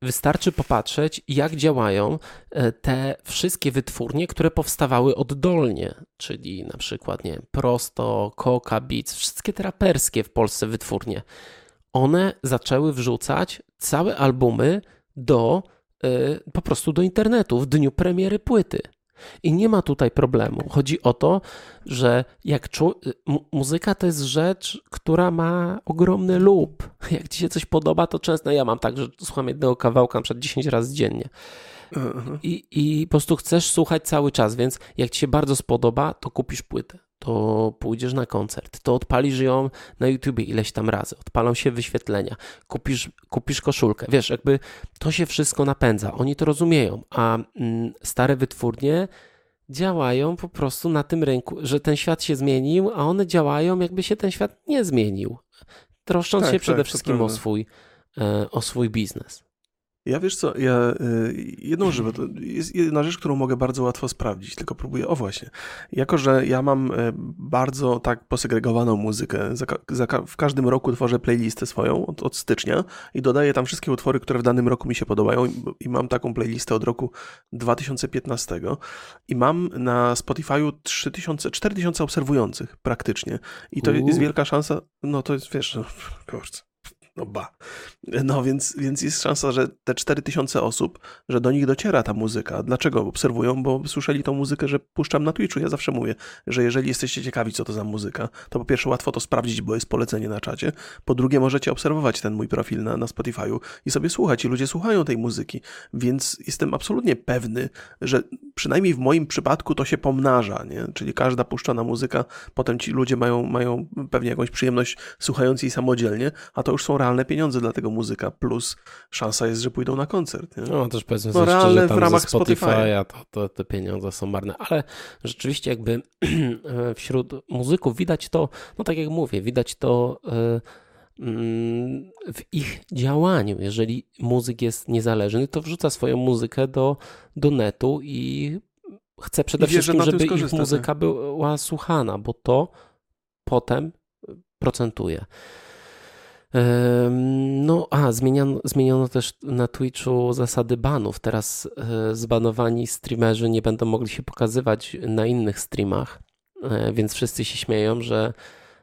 [0.03, 2.19] Wystarczy popatrzeć, jak działają
[2.51, 9.53] e, te wszystkie wytwórnie, które powstawały oddolnie, czyli na przykład nie, Prosto, Coca, Beats, wszystkie
[9.53, 11.23] te raperskie w Polsce wytwórnie.
[11.93, 14.81] One zaczęły wrzucać całe albumy
[15.17, 15.63] do
[16.05, 18.81] y, po prostu do internetu w dniu premiery płyty.
[19.43, 20.69] I nie ma tutaj problemu.
[20.69, 21.41] Chodzi o to,
[21.87, 22.69] że jak
[23.53, 26.91] muzyka to jest rzecz, która ma ogromny lub.
[27.11, 30.23] Jak ci się coś podoba, to często ja mam tak, że słucham jednego kawałka na
[30.23, 31.29] przykład 10 razy dziennie.
[32.43, 36.31] I, I po prostu chcesz słuchać cały czas, więc jak ci się bardzo spodoba, to
[36.31, 41.55] kupisz płytę to pójdziesz na koncert, to odpalisz ją na YouTubie ileś tam razy, odpalą
[41.55, 44.07] się wyświetlenia, kupisz, kupisz koszulkę.
[44.09, 44.59] Wiesz, jakby
[44.99, 49.09] to się wszystko napędza, oni to rozumieją, a mm, stare wytwórnie
[49.69, 54.03] działają po prostu na tym rynku, że ten świat się zmienił, a one działają jakby
[54.03, 55.39] się ten świat nie zmienił,
[56.05, 57.67] troszcząc tak, się przede tak, wszystkim o swój,
[58.19, 59.48] e, o swój biznes.
[60.09, 64.09] Ja wiesz co, ja y, jedną rzecz, to jest jedna rzecz, którą mogę bardzo łatwo
[64.09, 65.51] sprawdzić, tylko próbuję, o właśnie,
[65.93, 71.19] jako że ja mam y, bardzo tak posegregowaną muzykę, za, za, w każdym roku tworzę
[71.19, 74.95] playlistę swoją od, od, stycznia i dodaję tam wszystkie utwory, które w danym roku mi
[74.95, 77.13] się podobają i, i mam taką playlistę od roku
[77.53, 78.61] 2015
[79.29, 83.39] i mam na Spotify'u 3000, 4000 obserwujących praktycznie
[83.73, 85.85] i to jest wielka szansa, no to jest, wiesz, no,
[86.31, 86.68] kurczę,
[87.19, 87.49] no ba.
[88.25, 92.63] No więc, więc jest szansa, że te 4000 osób, że do nich dociera ta muzyka.
[92.63, 93.63] Dlaczego obserwują?
[93.63, 95.61] Bo słyszeli tą muzykę, że puszczam na Twitchu.
[95.61, 96.15] Ja zawsze mówię,
[96.47, 99.75] że jeżeli jesteście ciekawi, co to za muzyka, to po pierwsze łatwo to sprawdzić, bo
[99.75, 100.73] jest polecenie na czacie.
[101.05, 104.45] Po drugie możecie obserwować ten mój profil na, na Spotify'u i sobie słuchać.
[104.45, 105.61] I ludzie słuchają tej muzyki.
[105.95, 107.69] Więc jestem absolutnie pewny,
[108.01, 108.23] że
[108.55, 110.87] przynajmniej w moim przypadku to się pomnaża, nie?
[110.95, 116.33] Czyli każda puszczana muzyka, potem ci ludzie mają, mają pewnie jakąś przyjemność słuchając jej samodzielnie,
[116.55, 118.77] a to już są realne pieniądze dla tego muzyka, plus
[119.11, 120.57] szansa jest, że pójdą na koncert.
[120.57, 120.63] Nie?
[120.63, 124.27] No też powiedzmy no, sobie szczerze, tam w ramach Spotify'a to, to te pieniądze są
[124.27, 124.85] marne, ale
[125.25, 126.03] rzeczywiście jakby
[126.95, 130.61] wśród muzyków widać to, no tak jak mówię, widać to e,
[131.21, 133.57] mm, w ich działaniu.
[133.61, 136.97] Jeżeli muzyk jest niezależny, to wrzuca swoją muzykę do,
[137.37, 138.59] do netu i
[139.21, 142.69] chce przede I wszystkim, żeby ich muzyka była słuchana, bo to
[143.45, 143.93] potem
[144.59, 145.25] procentuje.
[147.63, 151.19] No, a zmieniono, zmieniono też na Twitchu zasady banów.
[151.19, 156.23] Teraz e, zbanowani streamerzy nie będą mogli się pokazywać na innych streamach,
[156.63, 158.33] e, więc wszyscy się śmieją, że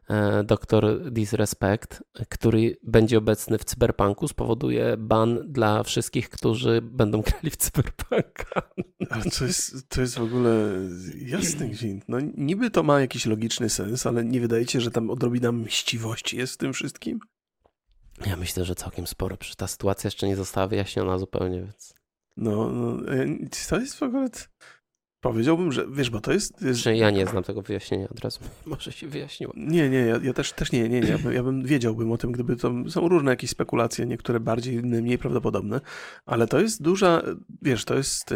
[0.09, 7.49] e, doktor Disrespect, który będzie obecny w Cyberpunku, spowoduje ban dla wszystkich, którzy będą grali
[7.49, 8.61] w Cyberpunka.
[9.09, 10.71] Ale to jest, to jest w ogóle
[11.25, 12.03] jasny gwint.
[12.07, 16.37] No niby to ma jakiś logiczny sens, ale nie wydaje ci, że tam odrobina mściwości
[16.37, 17.19] jest w tym wszystkim?
[18.25, 21.93] Ja myślę, że całkiem sporo, przecież ta sytuacja jeszcze nie została wyjaśniona zupełnie, więc...
[22.37, 23.25] No, no e,
[23.69, 24.29] to jest w ogóle...
[25.21, 26.61] Powiedziałbym, że wiesz, bo to jest.
[26.61, 26.79] jest...
[26.79, 28.39] Że ja nie znam tego wyjaśnienia od razu.
[28.65, 29.53] Może się wyjaśniło.
[29.55, 31.07] Nie, nie, ja, ja też, też nie, nie, nie.
[31.07, 32.71] Ja, ja bym wiedziałbym o tym, gdyby to.
[32.89, 35.81] Są różne jakieś spekulacje, niektóre bardziej, inne mniej prawdopodobne,
[36.25, 37.21] ale to jest duża.
[37.61, 38.33] Wiesz, to jest.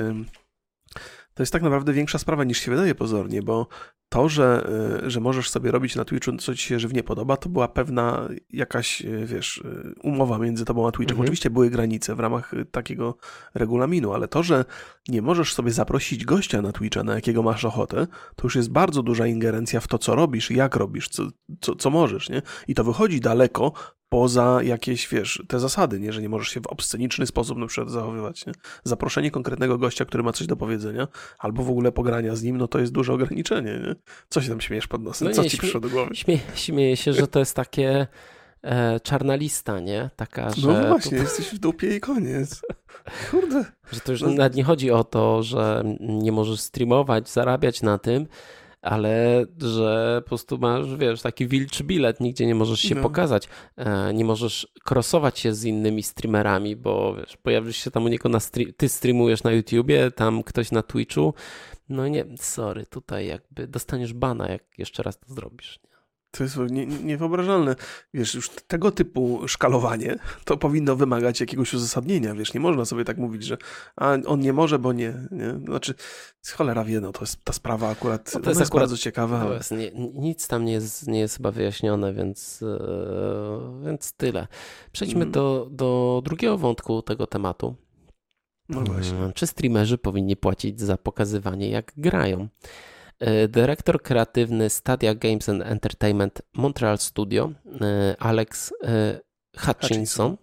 [1.39, 3.67] To jest tak naprawdę większa sprawa niż się wydaje pozornie, bo
[4.10, 4.69] to, że,
[5.06, 8.28] y, że możesz sobie robić na Twitchu, co ci się żywnie podoba, to była pewna
[8.49, 11.15] jakaś, y, wiesz, y, umowa między tobą a Twitchem.
[11.15, 11.23] Mhm.
[11.23, 13.17] Oczywiście były granice w ramach takiego
[13.54, 14.65] regulaminu, ale to, że
[15.08, 19.04] nie możesz sobie zaprosić gościa na Twitcha, na jakiego masz ochotę, to już jest bardzo
[19.04, 21.23] duża ingerencja w to, co robisz, jak robisz, co,
[21.62, 22.41] co, co możesz, nie?
[22.67, 23.73] I to wychodzi daleko
[24.09, 26.13] poza jakieś, wiesz, te zasady, nie?
[26.13, 28.53] Że nie możesz się w obsceniczny sposób na przykład zachowywać, nie?
[28.83, 31.07] Zaproszenie konkretnego gościa, który ma coś do powiedzenia,
[31.39, 33.95] albo w ogóle pogrania z nim, no to jest duże ograniczenie, nie?
[34.29, 35.27] Co się tam śmiejesz pod nosem?
[35.27, 36.15] No Co nie, ci przyszło do głowy?
[36.15, 38.07] Śmie śmieję się, że to jest takie
[38.61, 40.09] e, czarna lista, nie?
[40.15, 40.81] Taka, no że...
[40.81, 42.61] No właśnie, jesteś w dupie i koniec.
[43.31, 43.65] Kurde.
[43.91, 44.29] Że to już no...
[44.29, 48.27] nawet nie chodzi o to, że nie możesz streamować, zarabiać na tym,
[48.81, 53.01] ale że po prostu masz, wiesz, taki wilczy bilet, nigdzie nie możesz się no.
[53.01, 58.07] pokazać, e, nie możesz crossować się z innymi streamerami, bo wiesz, pojawisz się tam u
[58.07, 61.33] niego na stream, ty streamujesz na YouTubie, tam ktoś na Twitchu,
[61.89, 65.79] no nie, sorry, tutaj jakby dostaniesz bana, jak jeszcze raz to zrobisz.
[66.31, 67.75] To jest nie, niewyobrażalne.
[68.13, 70.15] Wiesz, już tego typu szkalowanie
[70.45, 72.35] to powinno wymagać jakiegoś uzasadnienia.
[72.35, 73.57] Wiesz, nie można sobie tak mówić, że
[73.95, 75.13] a on nie może, bo nie.
[75.31, 75.59] nie?
[75.65, 75.93] Znaczy,
[76.53, 79.39] cholera wie, no to jest ta sprawa akurat, no to jest, jest akurat, bardzo ciekawa.
[79.39, 79.59] Ale...
[79.71, 84.47] Nie, nic tam nie jest, nie jest chyba wyjaśnione, więc, yy, więc tyle.
[84.91, 85.31] Przejdźmy hmm.
[85.31, 87.75] do, do drugiego wątku tego tematu.
[88.69, 89.31] No właśnie.
[89.35, 92.47] Czy streamerzy powinni płacić za pokazywanie, jak grają?
[93.19, 97.51] E, dyrektor kreatywny Stadia Games and Entertainment Montreal Studio,
[97.82, 99.19] e, Alex e,
[99.58, 100.38] Hutchinson.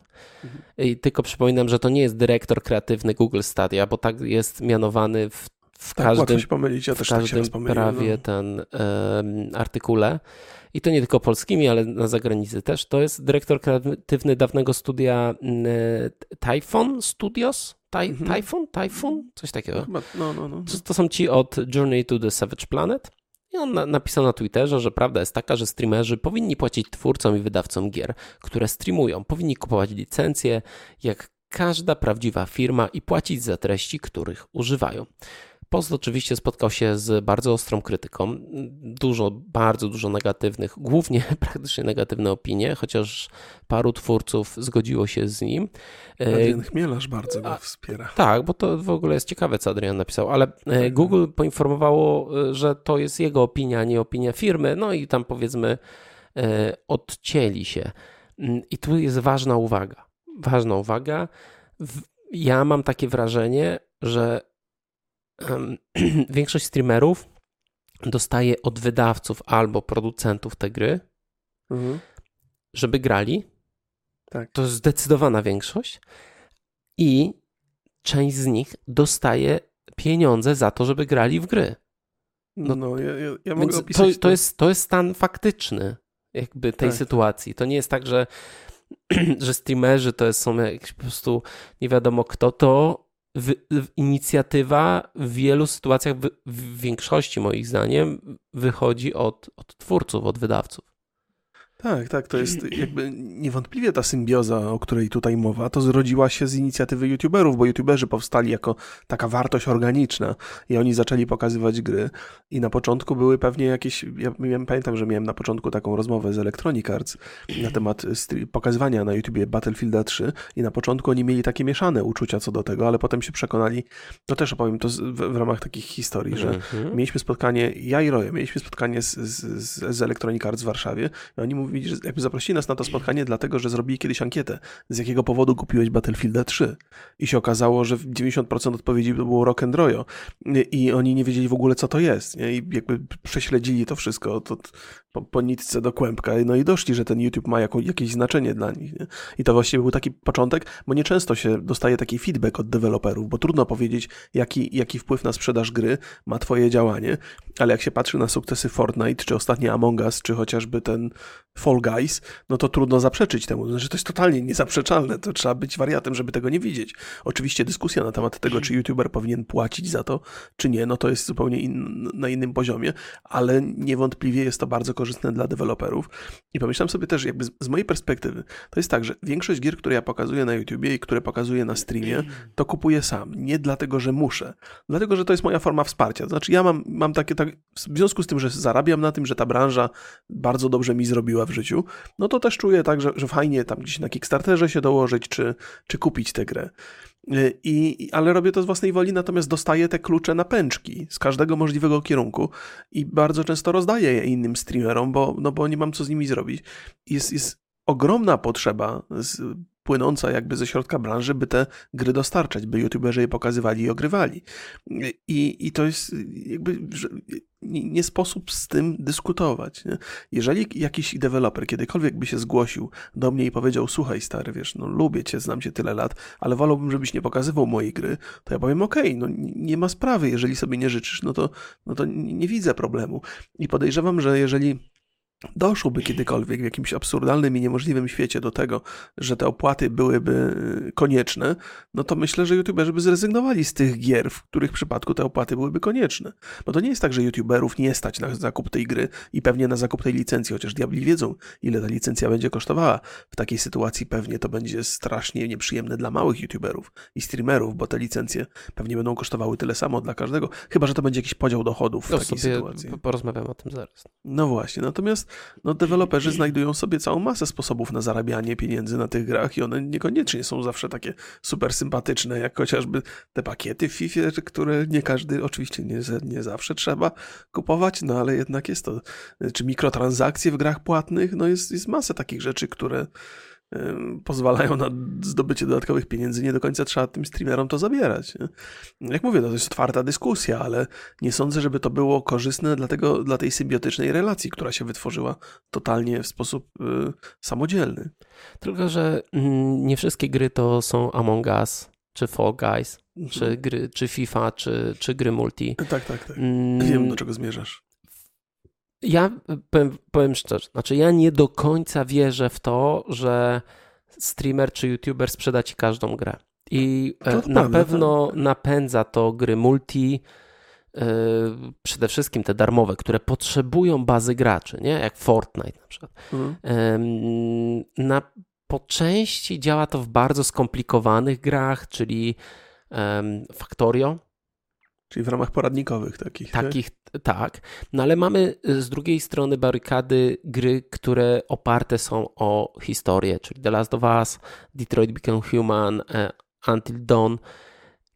[0.44, 0.62] Mhm.
[0.78, 5.30] I tylko przypominam, że to nie jest dyrektor kreatywny Google Stadia, bo tak jest mianowany
[5.30, 8.18] w, w tak, każdym, pomylić, ja w każdym tak prawie no.
[8.18, 10.20] ten um, artykule.
[10.74, 12.86] I to nie tylko polskimi, ale na zagranicy też.
[12.86, 15.34] To jest dyrektor kreatywny dawnego studia
[16.40, 18.34] Typhon Studios, Taj, mhm.
[18.34, 18.66] Typhoon?
[18.66, 19.30] Typhoon?
[19.34, 19.86] Coś takiego.
[19.88, 20.62] No, no, no.
[20.72, 23.10] To, to, są ci od Journey to the Savage Planet.
[23.52, 27.36] I on na, napisał na Twitterze, że prawda jest taka, że streamerzy powinni płacić twórcom
[27.36, 29.24] i wydawcom gier, które streamują.
[29.24, 30.62] Powinni kupować licencje,
[31.02, 35.06] jak każda prawdziwa firma i płacić za treści, których używają.
[35.68, 38.36] Post oczywiście spotkał się z bardzo ostrą krytyką.
[38.80, 43.28] Dużo, bardzo dużo negatywnych, głównie praktycznie negatywne opinie, chociaż
[43.66, 45.68] paru twórców zgodziło się z nim.
[46.20, 48.10] Adrian Chmielarz bardzo go wspiera.
[48.14, 50.94] Tak, bo to w ogóle jest ciekawe, co Adrian napisał, ale e, tak.
[50.94, 55.78] Google poinformowało, e, że to jest jego opinia, nie opinia firmy, no i tam powiedzmy
[56.36, 57.90] e, odcięli się.
[58.38, 60.04] Mm, I tu jest ważna uwaga.
[60.38, 61.28] Ważna uwaga.
[62.32, 64.40] ja mam takie wrażenie, że
[66.30, 67.28] większość streamerów
[68.02, 71.00] dostaje od wydawców albo producentów te gry,
[71.70, 71.98] mhm.
[72.74, 73.44] żeby grali.
[74.30, 74.50] Tak.
[74.52, 76.00] To jest zdecydowana większość.
[76.98, 77.34] I
[78.02, 79.60] część z nich dostaje
[79.96, 81.74] pieniądze za to, żeby grali w gry.
[82.56, 84.14] No, no ja, ja, ja mogę opisać.
[84.14, 85.96] To, to, jest, to jest stan faktyczny
[86.34, 86.98] jakby tej tak.
[86.98, 87.54] sytuacji.
[87.54, 88.26] To nie jest tak, że,
[89.38, 91.42] że streamerzy to są jakieś po prostu
[91.80, 93.05] nie wiadomo kto, to
[93.36, 100.24] w, w inicjatywa w wielu sytuacjach, w, w, większości moich zdaniem, wychodzi od, od twórców,
[100.24, 100.95] od wydawców.
[101.86, 106.46] Tak, tak, to jest jakby niewątpliwie ta symbioza, o której tutaj mowa, to zrodziła się
[106.46, 110.34] z inicjatywy youtuberów, bo youtuberzy powstali jako taka wartość organiczna
[110.68, 112.10] i oni zaczęli pokazywać gry
[112.50, 116.32] i na początku były pewnie jakieś, ja miałem, pamiętam, że miałem na początku taką rozmowę
[116.32, 117.16] z Electronic Arts
[117.62, 118.02] na temat
[118.52, 122.62] pokazywania na YouTubie Battlefielda 3 i na początku oni mieli takie mieszane uczucia co do
[122.62, 123.84] tego, ale potem się przekonali,
[124.28, 126.96] no też opowiem to w, w ramach takich historii, że mhm.
[126.96, 131.40] mieliśmy spotkanie, ja i Roy, mieliśmy spotkanie z, z, z Electronic Arts w Warszawie i
[131.40, 134.58] oni mówili, że jakby zaprosili nas na to spotkanie, dlatego że zrobili kiedyś ankietę,
[134.88, 136.76] z jakiego powodu kupiłeś Battlefielda 3.
[137.18, 140.04] I się okazało, że 90% odpowiedzi było rock and roll
[140.70, 142.36] i oni nie wiedzieli w ogóle, co to jest.
[142.36, 142.52] Nie?
[142.52, 144.42] I jakby prześledzili to wszystko
[145.16, 148.54] po, po nitce do kłębka, no i doszli, że ten YouTube ma jako, jakieś znaczenie
[148.54, 149.00] dla nich.
[149.00, 149.06] Nie?
[149.38, 153.38] I to właściwie był taki początek, bo nieczęsto się dostaje taki feedback od deweloperów, bo
[153.38, 157.18] trudno powiedzieć, jaki, jaki wpływ na sprzedaż gry ma twoje działanie,
[157.58, 161.10] ale jak się patrzy na sukcesy Fortnite, czy ostatnie Among Us, czy chociażby ten
[161.58, 163.68] Fall Guys, no to trudno zaprzeczyć temu.
[163.68, 165.18] Znaczy, to jest totalnie niezaprzeczalne.
[165.18, 166.94] To trzeba być wariatem, żeby tego nie widzieć.
[167.24, 170.20] Oczywiście dyskusja na temat tego, czy YouTuber powinien płacić za to,
[170.56, 172.92] czy nie, no to jest zupełnie in, na innym poziomie,
[173.24, 176.10] ale niewątpliwie jest to bardzo korzystne dla deweloperów.
[176.54, 179.76] I pomyślałem sobie też, jakby z, z mojej perspektywy, to jest tak, że większość gier,
[179.76, 182.22] które ja pokazuję na YouTubie i które pokazuję na streamie,
[182.54, 183.34] to kupuję sam.
[183.36, 184.54] Nie dlatego, że muszę.
[184.88, 186.26] Dlatego, że to jest moja forma wsparcia.
[186.26, 189.34] Znaczy, ja mam, mam takie, tak, w związku z tym, że zarabiam na tym, że
[189.34, 189.90] ta branża
[190.30, 191.84] bardzo dobrze mi zrobiła w życiu,
[192.18, 195.54] no to też czuję tak, że, że fajnie tam gdzieś na Kickstarterze się dołożyć, czy,
[195.86, 196.70] czy kupić tę grę.
[197.32, 201.18] Y, I, ale robię to z własnej woli, natomiast dostaję te klucze na pęczki z
[201.18, 202.50] każdego możliwego kierunku
[202.90, 206.26] i bardzo często rozdaję je innym streamerom, bo, no bo nie mam co z nimi
[206.26, 206.62] zrobić.
[207.06, 209.40] Jest, jest ogromna potrzeba z,
[209.86, 214.42] płynąca jakby ze środka branży, by te gry dostarczać, by youtuberzy je pokazywali i ogrywali.
[215.28, 216.14] I, i to jest
[216.46, 216.78] jakby
[217.62, 219.84] nie, sposób z tym dyskutować.
[219.84, 219.98] Nie?
[220.32, 224.86] Jeżeli jakiś deweloper kiedykolwiek by się zgłosił do mnie i powiedział, słuchaj stary, wiesz, no
[224.86, 228.58] lubię cię, znam cię tyle lat, ale wolałbym, żebyś nie pokazywał mojej gry, to ja
[228.58, 231.50] powiem, okej, okay, no nie ma sprawy, jeżeli sobie nie życzysz, no to,
[231.86, 233.20] no to nie widzę problemu.
[233.58, 234.78] I podejrzewam, że jeżeli
[235.56, 238.82] doszłoby kiedykolwiek w jakimś absurdalnym i niemożliwym świecie do tego,
[239.18, 241.56] że te opłaty byłyby konieczne,
[241.94, 245.56] no to myślę, że youtuberzy by zrezygnowali z tych gier, w których przypadku te opłaty
[245.56, 246.32] byłyby konieczne.
[246.66, 249.68] Bo to nie jest tak, że youtuberów nie stać na zakup tej gry i pewnie
[249.68, 253.00] na zakup tej licencji, chociaż diabli wiedzą, ile ta licencja będzie kosztowała.
[253.30, 257.98] W takiej sytuacji pewnie to będzie strasznie nieprzyjemne dla małych youtuberów i streamerów, bo te
[257.98, 262.06] licencje pewnie będą kosztowały tyle samo dla każdego, chyba, że to będzie jakiś podział dochodów
[262.06, 262.90] w takiej sytuacji.
[263.02, 264.04] Porozmawiam o tym zaraz.
[264.24, 265.25] No właśnie, natomiast
[265.64, 269.82] no deweloperzy znajdują sobie całą masę sposobów na zarabianie pieniędzy na tych grach i one
[269.82, 275.44] niekoniecznie są zawsze takie super sympatyczne, jak chociażby te pakiety w FIFA, które nie każdy,
[275.44, 277.10] oczywiście nie, nie zawsze trzeba
[277.52, 279.00] kupować, no ale jednak jest to,
[279.54, 283.06] czy mikrotransakcje w grach płatnych, no jest, jest masa takich rzeczy, które
[284.24, 284.90] pozwalają na
[285.22, 288.34] zdobycie dodatkowych pieniędzy, nie do końca trzeba tym streamerom to zabierać.
[288.34, 288.48] Nie?
[289.00, 290.86] Jak mówię, no to jest otwarta dyskusja, ale
[291.22, 295.36] nie sądzę, żeby to było korzystne dla, tego, dla tej symbiotycznej relacji, która się wytworzyła
[295.70, 298.10] totalnie w sposób y, samodzielny.
[298.60, 303.30] Tylko, że mm, nie wszystkie gry to są Among Us, czy Fall Guys, mhm.
[303.30, 305.76] czy, gry, czy FIFA, czy, czy gry multi.
[305.76, 306.38] Tak, tak, tak.
[306.38, 306.86] Mm.
[306.90, 307.85] Wiem, do czego zmierzasz
[309.06, 309.30] ja
[309.70, 313.62] powiem, powiem szczerze, znaczy ja nie do końca wierzę w to, że
[314.18, 316.36] streamer czy youtuber sprzeda ci każdą grę.
[316.70, 318.36] I e, to na pewno tak.
[318.36, 320.22] napędza to gry multi,
[320.94, 321.02] yy,
[321.82, 324.90] przede wszystkim te darmowe, które potrzebują bazy graczy, nie?
[324.90, 326.12] jak Fortnite na przykład.
[326.32, 326.56] Mhm.
[327.98, 328.22] Yy, na,
[328.66, 332.34] po części działa to w bardzo skomplikowanych grach, czyli
[332.90, 332.96] yy,
[333.52, 334.18] Factorio,
[335.08, 336.50] Czyli w ramach poradnikowych takich.
[336.50, 336.64] Tak?
[336.64, 337.22] Takich, tak?
[337.22, 337.60] tak.
[337.92, 343.62] No ale mamy y, z drugiej strony barykady gry, które oparte są o historię, czyli
[343.62, 344.38] The Last of Us,
[344.74, 346.32] Detroit Become Human, e,
[346.68, 347.36] Until Dawn.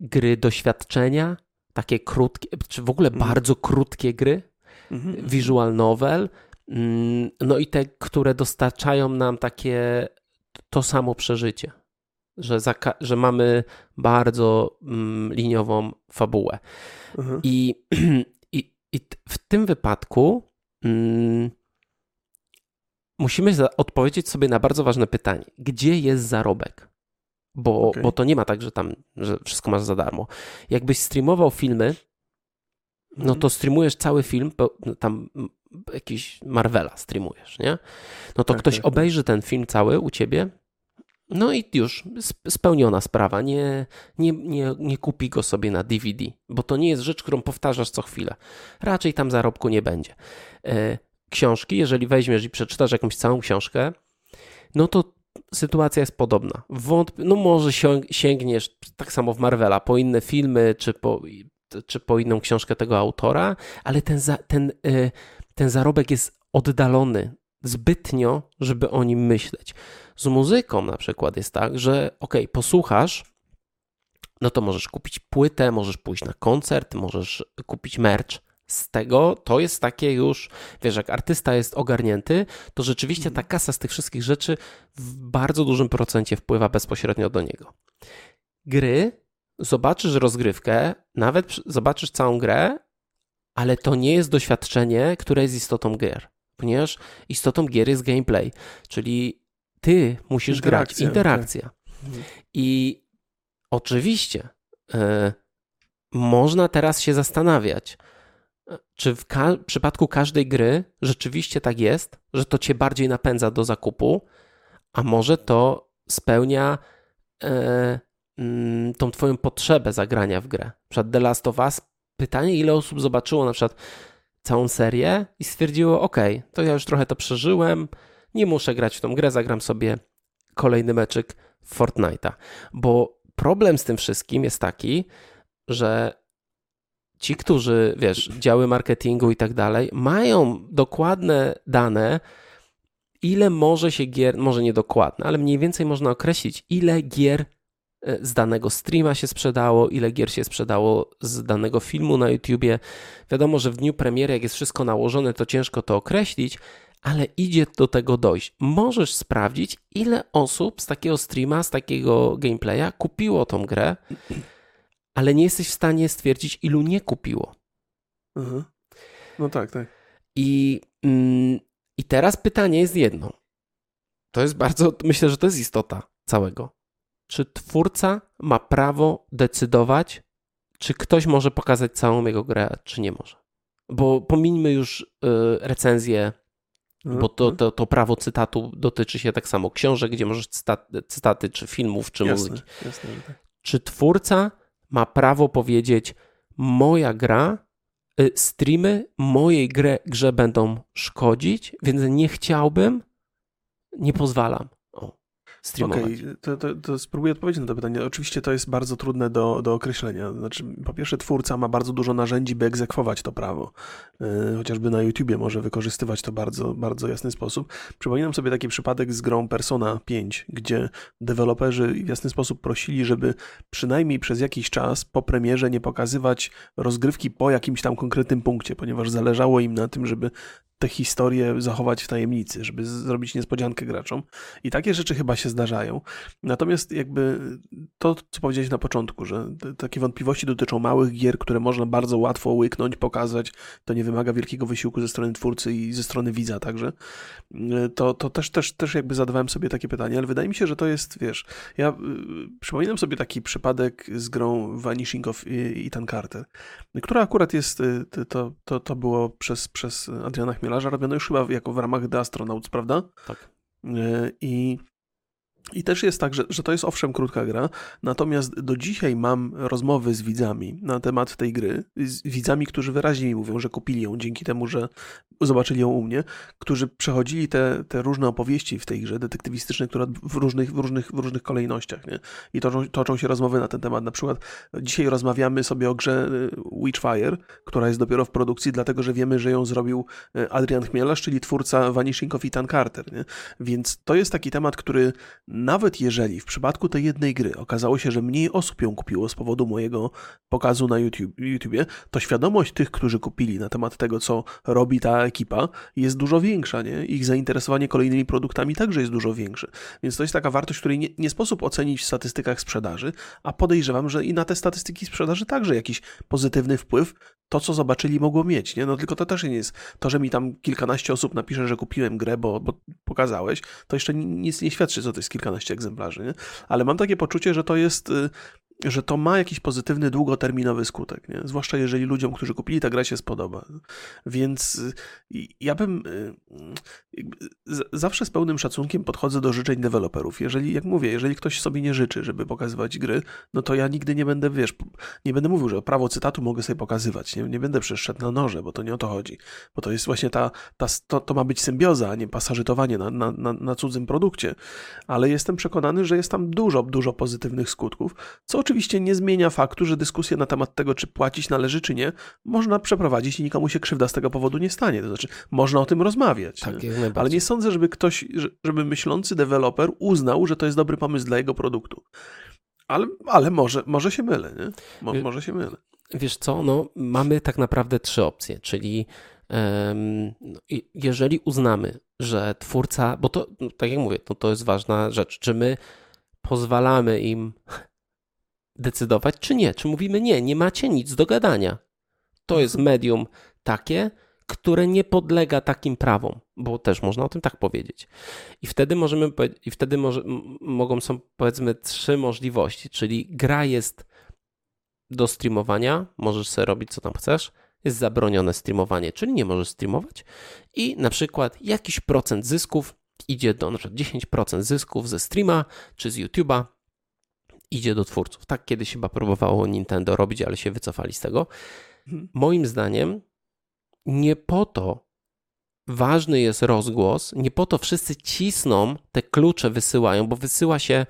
[0.00, 1.36] Gry doświadczenia,
[1.72, 3.18] takie krótkie, czy w ogóle mm.
[3.18, 4.42] bardzo krótkie gry,
[4.90, 5.28] mm-hmm.
[5.28, 6.28] visual novel,
[6.68, 10.08] mm, no i te, które dostarczają nam takie
[10.70, 11.72] to samo przeżycie.
[12.36, 12.58] Że,
[13.00, 13.64] że mamy
[13.96, 16.58] bardzo mm, liniową fabułę.
[17.18, 17.40] Mhm.
[17.42, 17.74] I,
[18.52, 20.42] i, I w tym wypadku
[20.84, 21.50] mm,
[23.18, 25.44] musimy odpowiedzieć sobie na bardzo ważne pytanie.
[25.58, 26.90] Gdzie jest zarobek?
[27.54, 28.02] Bo, okay.
[28.02, 30.26] bo to nie ma tak, że tam że wszystko masz za darmo.
[30.70, 31.94] Jakbyś streamował filmy,
[33.16, 33.40] no mhm.
[33.40, 34.52] to streamujesz cały film,
[34.98, 35.30] tam
[35.92, 37.78] jakiś Marvela streamujesz, nie?
[38.36, 38.92] No to tak, ktoś tak, tak.
[38.92, 40.48] obejrzy ten film cały u ciebie,
[41.30, 42.04] no i już
[42.48, 43.42] spełniona sprawa.
[43.42, 43.86] Nie,
[44.18, 47.90] nie, nie, nie kupi go sobie na DVD, bo to nie jest rzecz, którą powtarzasz
[47.90, 48.34] co chwilę.
[48.80, 50.14] Raczej tam zarobku nie będzie.
[50.66, 50.98] E,
[51.30, 53.92] książki, jeżeli weźmiesz i przeczytasz jakąś całą książkę,
[54.74, 55.04] no to
[55.54, 56.62] sytuacja jest podobna.
[57.18, 57.70] No może
[58.10, 61.22] sięgniesz tak samo w Marvela po inne filmy, czy po,
[61.86, 65.10] czy po inną książkę tego autora, ale ten, za, ten, e,
[65.54, 69.74] ten zarobek jest oddalony zbytnio, żeby o nim myśleć.
[70.16, 73.24] Z muzyką na przykład jest tak, że ok, posłuchasz,
[74.40, 78.38] no to możesz kupić płytę, możesz pójść na koncert, możesz kupić merch.
[78.66, 80.50] Z tego to jest takie już,
[80.82, 84.56] wiesz, jak artysta jest ogarnięty, to rzeczywiście ta kasa z tych wszystkich rzeczy
[84.96, 87.72] w bardzo dużym procencie wpływa bezpośrednio do niego.
[88.66, 89.22] Gry,
[89.58, 92.78] zobaczysz rozgrywkę, nawet zobaczysz całą grę,
[93.54, 96.28] ale to nie jest doświadczenie, które jest istotą gier
[96.60, 96.98] ponieważ
[97.28, 98.52] istotą gier jest gameplay,
[98.88, 99.42] czyli
[99.80, 101.62] ty musisz interakcja, grać, interakcja.
[101.62, 101.72] Tak.
[102.54, 103.00] I
[103.70, 104.48] oczywiście
[104.94, 104.98] y,
[106.12, 107.98] można teraz się zastanawiać,
[108.94, 113.64] czy w ka przypadku każdej gry rzeczywiście tak jest, że to cię bardziej napędza do
[113.64, 114.26] zakupu,
[114.92, 116.78] a może to spełnia
[117.44, 118.00] y,
[118.98, 120.64] tą twoją potrzebę zagrania w grę.
[120.64, 121.80] Na przykład The Last of Us,
[122.16, 123.74] pytanie ile osób zobaczyło na przykład
[124.42, 126.16] całą serię i stwierdziło: OK,
[126.52, 127.88] to ja już trochę to przeżyłem,
[128.34, 129.98] nie muszę grać w tą grę, zagram sobie
[130.54, 131.36] kolejny meczyk
[131.74, 132.32] Fortnite'a.
[132.72, 135.04] Bo problem z tym wszystkim jest taki,
[135.68, 136.20] że
[137.18, 142.20] ci, którzy, wiesz, działy marketingu i tak dalej, mają dokładne dane,
[143.22, 147.44] ile może się gier, może nie dokładne, ale mniej więcej można określić, ile gier
[148.02, 152.78] z danego streama się sprzedało, ile gier się sprzedało z danego filmu na YouTubie.
[153.30, 156.58] Wiadomo, że w dniu premiery, jak jest wszystko nałożone, to ciężko to określić,
[157.02, 158.54] ale idzie do tego dojść.
[158.60, 163.96] Możesz sprawdzić, ile osób z takiego streama, z takiego gameplaya kupiło tą grę,
[165.14, 167.54] ale nie jesteś w stanie stwierdzić, ilu nie kupiło.
[168.36, 168.64] Mhm.
[169.38, 169.86] No tak, tak.
[170.36, 171.60] I, mm,
[171.98, 173.32] I teraz pytanie jest jedno.
[174.30, 176.79] To jest bardzo, myślę, że to jest istota całego
[177.30, 180.22] czy twórca ma prawo decydować,
[180.78, 183.36] czy ktoś może pokazać całą jego grę, czy nie może.
[183.88, 185.06] Bo pomińmy już y,
[185.60, 186.32] recenzję,
[187.04, 187.56] bo to, mhm.
[187.56, 192.12] to, to prawo cytatu dotyczy się tak samo książek, gdzie możesz cytaty, cytaty czy filmów,
[192.12, 192.70] czy jasne, muzyki.
[192.84, 193.38] Jasne, tak.
[193.62, 194.50] Czy twórca
[194.90, 196.14] ma prawo powiedzieć,
[196.56, 197.66] moja gra,
[198.20, 203.02] y, streamy mojej grę, grze będą szkodzić, więc nie chciałbym,
[203.98, 204.68] nie pozwalam
[205.62, 206.04] streamować.
[206.04, 208.04] Okay, to, to, to, spróbuję odpowiedzieć na to pytanie.
[208.04, 210.32] Oczywiście to jest bardzo trudne do, do określenia.
[210.32, 213.72] Znaczy, po pierwsze, twórca ma bardzo dużo narzędzi, by egzekwować to prawo.
[214.20, 217.72] Yy, chociażby na YouTubie może wykorzystywać to bardzo, bardzo jasny sposób.
[217.98, 220.88] Przypominam sobie taki przypadek z grą Persona 5, gdzie
[221.20, 223.34] deweloperzy w jasny sposób prosili, żeby
[223.70, 229.10] przynajmniej przez jakiś czas po premierze nie pokazywać rozgrywki po jakimś tam konkretnym punkcie, ponieważ
[229.10, 230.30] zależało im na tym, żeby
[230.80, 234.22] tę historię zachować w tajemnicy, żeby zrobić niespodziankę graczom.
[234.64, 236.00] I takie rzeczy chyba się zdarzają.
[236.42, 237.40] Natomiast jakby
[237.98, 242.50] to, co powiedziałeś na początku, że takie wątpliwości dotyczą małych gier, które można bardzo łatwo
[242.50, 243.52] łyknąć, pokazać,
[243.84, 246.92] to nie wymaga wielkiego wysiłku ze strony twórcy i ze strony widza także,
[247.94, 250.76] to, to też, też, też jakby zadawałem sobie takie pytanie, ale wydaje mi się, że
[250.76, 251.44] to jest, wiesz,
[251.78, 251.94] ja y,
[252.60, 255.44] przypominam sobie taki przypadek z grą Vanishing of
[255.86, 256.44] Ethan Carter,
[257.02, 261.28] która akurat jest, y, to, to, to było przez, przez Adriana Chmiela Chmielarza robiono już
[261.28, 263.02] chyba jako w ramach The Astronauts, prawda?
[263.26, 263.50] Tak.
[263.84, 264.78] E, I
[265.72, 267.68] i też jest tak, że, że to jest owszem krótka gra,
[268.02, 273.26] natomiast do dzisiaj mam rozmowy z widzami na temat tej gry, z widzami, którzy wyraźnie
[273.26, 274.88] mi mówią, że kupili ją dzięki temu, że
[275.40, 276.24] zobaczyli ją u mnie,
[276.58, 281.06] którzy przechodzili te, te różne opowieści w tej grze detektywistyczne, które w różnych, w różnych,
[281.12, 282.18] w różnych kolejnościach, nie?
[282.54, 284.04] I toczą, toczą się rozmowy na ten temat.
[284.04, 284.38] Na przykład
[284.82, 286.50] dzisiaj rozmawiamy sobie o grze y,
[286.84, 290.06] Witchfire, która jest dopiero w produkcji, dlatego, że wiemy, że ją zrobił
[290.36, 293.24] y, Adrian Chmielarz, czyli twórca Vanishing of Ethan Carter, nie?
[293.60, 295.12] Więc to jest taki temat, który
[295.64, 299.34] nawet jeżeli w przypadku tej jednej gry okazało się, że mniej osób ją kupiło z
[299.34, 300.10] powodu mojego
[300.48, 301.74] pokazu na YouTube,
[302.10, 306.82] to świadomość tych, którzy kupili na temat tego, co robi ta ekipa, jest dużo większa,
[306.82, 307.04] nie?
[307.04, 309.70] Ich zainteresowanie kolejnymi produktami także jest dużo większe.
[310.02, 314.10] Więc to jest taka wartość, której nie, nie sposób ocenić w statystykach sprzedaży, a podejrzewam,
[314.10, 317.14] że i na te statystyki sprzedaży także jakiś pozytywny wpływ
[317.50, 318.86] to, co zobaczyli, mogło mieć, nie?
[318.86, 322.18] No tylko to też nie jest to, że mi tam kilkanaście osób napisze, że kupiłem
[322.18, 326.34] grę, bo, bo pokazałeś, to jeszcze nic nie świadczy, co to jest kilkanaście egzemplarzy, nie?
[326.68, 328.30] Ale mam takie poczucie, że to jest y,
[328.84, 331.40] że to ma jakiś pozytywny, długoterminowy skutek, nie?
[331.44, 333.64] zwłaszcza jeżeli ludziom, którzy kupili, ta gra się spodoba.
[334.26, 334.74] Więc
[335.30, 336.34] y, ja bym y,
[337.92, 340.40] zawsze z pełnym szacunkiem podchodzę do życzeń deweloperów.
[340.40, 343.22] Jeżeli, jak mówię, jeżeli ktoś sobie nie życzy, żeby pokazywać gry,
[343.54, 344.74] no to ja nigdy nie będę, wiesz,
[345.24, 348.62] nie będę mówił, że prawo cytatu mogę sobie pokazywać, nie, nie będę przeszedł na noże,
[348.62, 349.38] bo to nie o to chodzi.
[349.74, 353.10] Bo to jest właśnie ta, ta to, to ma być symbioza, a nie pasażytowanie na,
[353.10, 354.54] na, na, na cudzym produkcie.
[355.06, 358.14] Ale jestem przekonany, że jest tam dużo, dużo pozytywnych skutków,
[358.44, 362.12] co oczywiście nie zmienia faktu, że dyskusję na temat tego, czy płacić należy, czy nie,
[362.44, 365.02] można przeprowadzić i nikomu się krzywda z tego powodu nie stanie.
[365.02, 366.60] To znaczy, można o tym rozmawiać.
[366.60, 366.92] Tak, nie?
[367.14, 368.24] Ale nie sądzę, żeby ktoś,
[368.64, 372.02] żeby myślący deweloper uznał, że to jest dobry pomysł dla jego produktu.
[372.88, 374.70] Ale, ale może, może się mylę, nie?
[375.02, 375.76] Mo, może się mylę.
[376.14, 379.06] Wiesz co, no, mamy tak naprawdę trzy opcje, czyli
[379.50, 380.32] um,
[380.94, 385.38] jeżeli uznamy, że twórca, bo to, no, tak jak mówię, to, to jest ważna rzecz,
[385.38, 385.76] czy my
[386.42, 387.52] pozwalamy im
[388.80, 389.74] decydować, czy nie.
[389.74, 391.78] Czy mówimy nie, nie macie nic do gadania.
[392.46, 392.84] To jest mhm.
[392.84, 393.26] medium
[393.62, 394.10] takie,
[394.46, 398.08] które nie podlega takim prawom, bo też można o tym tak powiedzieć.
[398.62, 399.30] I wtedy możemy
[399.66, 400.22] i wtedy może,
[400.60, 404.06] mogą są powiedzmy trzy możliwości, czyli gra jest
[405.10, 407.52] do streamowania, możesz sobie robić co tam chcesz,
[407.84, 410.24] jest zabronione streamowanie, czyli nie możesz streamować
[410.74, 412.94] i na przykład jakiś procent zysków
[413.28, 415.64] idzie do na przykład 10% zysków ze streama
[415.96, 416.64] czy z YouTube'a
[417.70, 418.46] idzie do twórców.
[418.46, 421.46] Tak kiedyś chyba próbowało Nintendo robić, ale się wycofali z tego.
[422.06, 422.28] Mhm.
[422.34, 423.20] Moim zdaniem
[424.06, 425.10] nie po to
[425.86, 431.06] ważny jest rozgłos, nie po to wszyscy cisną, te klucze wysyłają, bo wysyła się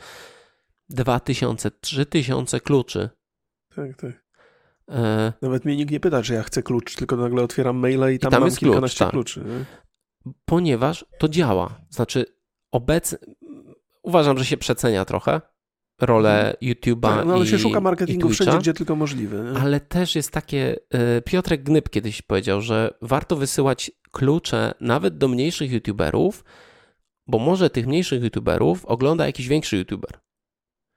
[0.88, 3.10] 2000, 3000 kluczy.
[3.76, 4.24] Tak, tak.
[4.88, 5.32] E...
[5.42, 8.28] Nawet mnie nikt nie pyta, czy ja chcę klucz, tylko nagle otwieram maila i tam,
[8.28, 9.44] I tam mam jest kilkanaście klucz, tak.
[9.44, 9.44] kluczy.
[9.50, 9.64] Nie?
[10.44, 11.80] Ponieważ to działa.
[11.90, 12.24] Znaczy,
[12.72, 13.18] obecnie
[14.02, 15.40] uważam, że się przecenia trochę
[16.00, 16.56] rolę mhm.
[16.60, 19.52] YouTube'a tak, no, ale się szuka marketingu wszędzie, gdzie tylko możliwe.
[19.52, 19.60] Nie?
[19.60, 25.28] Ale też jest takie, e, Piotrek Gnyb kiedyś powiedział, że warto wysyłać klucze nawet do
[25.28, 26.44] mniejszych YouTuberów,
[27.26, 30.10] bo może tych mniejszych YouTuberów ogląda jakiś większy YouTuber.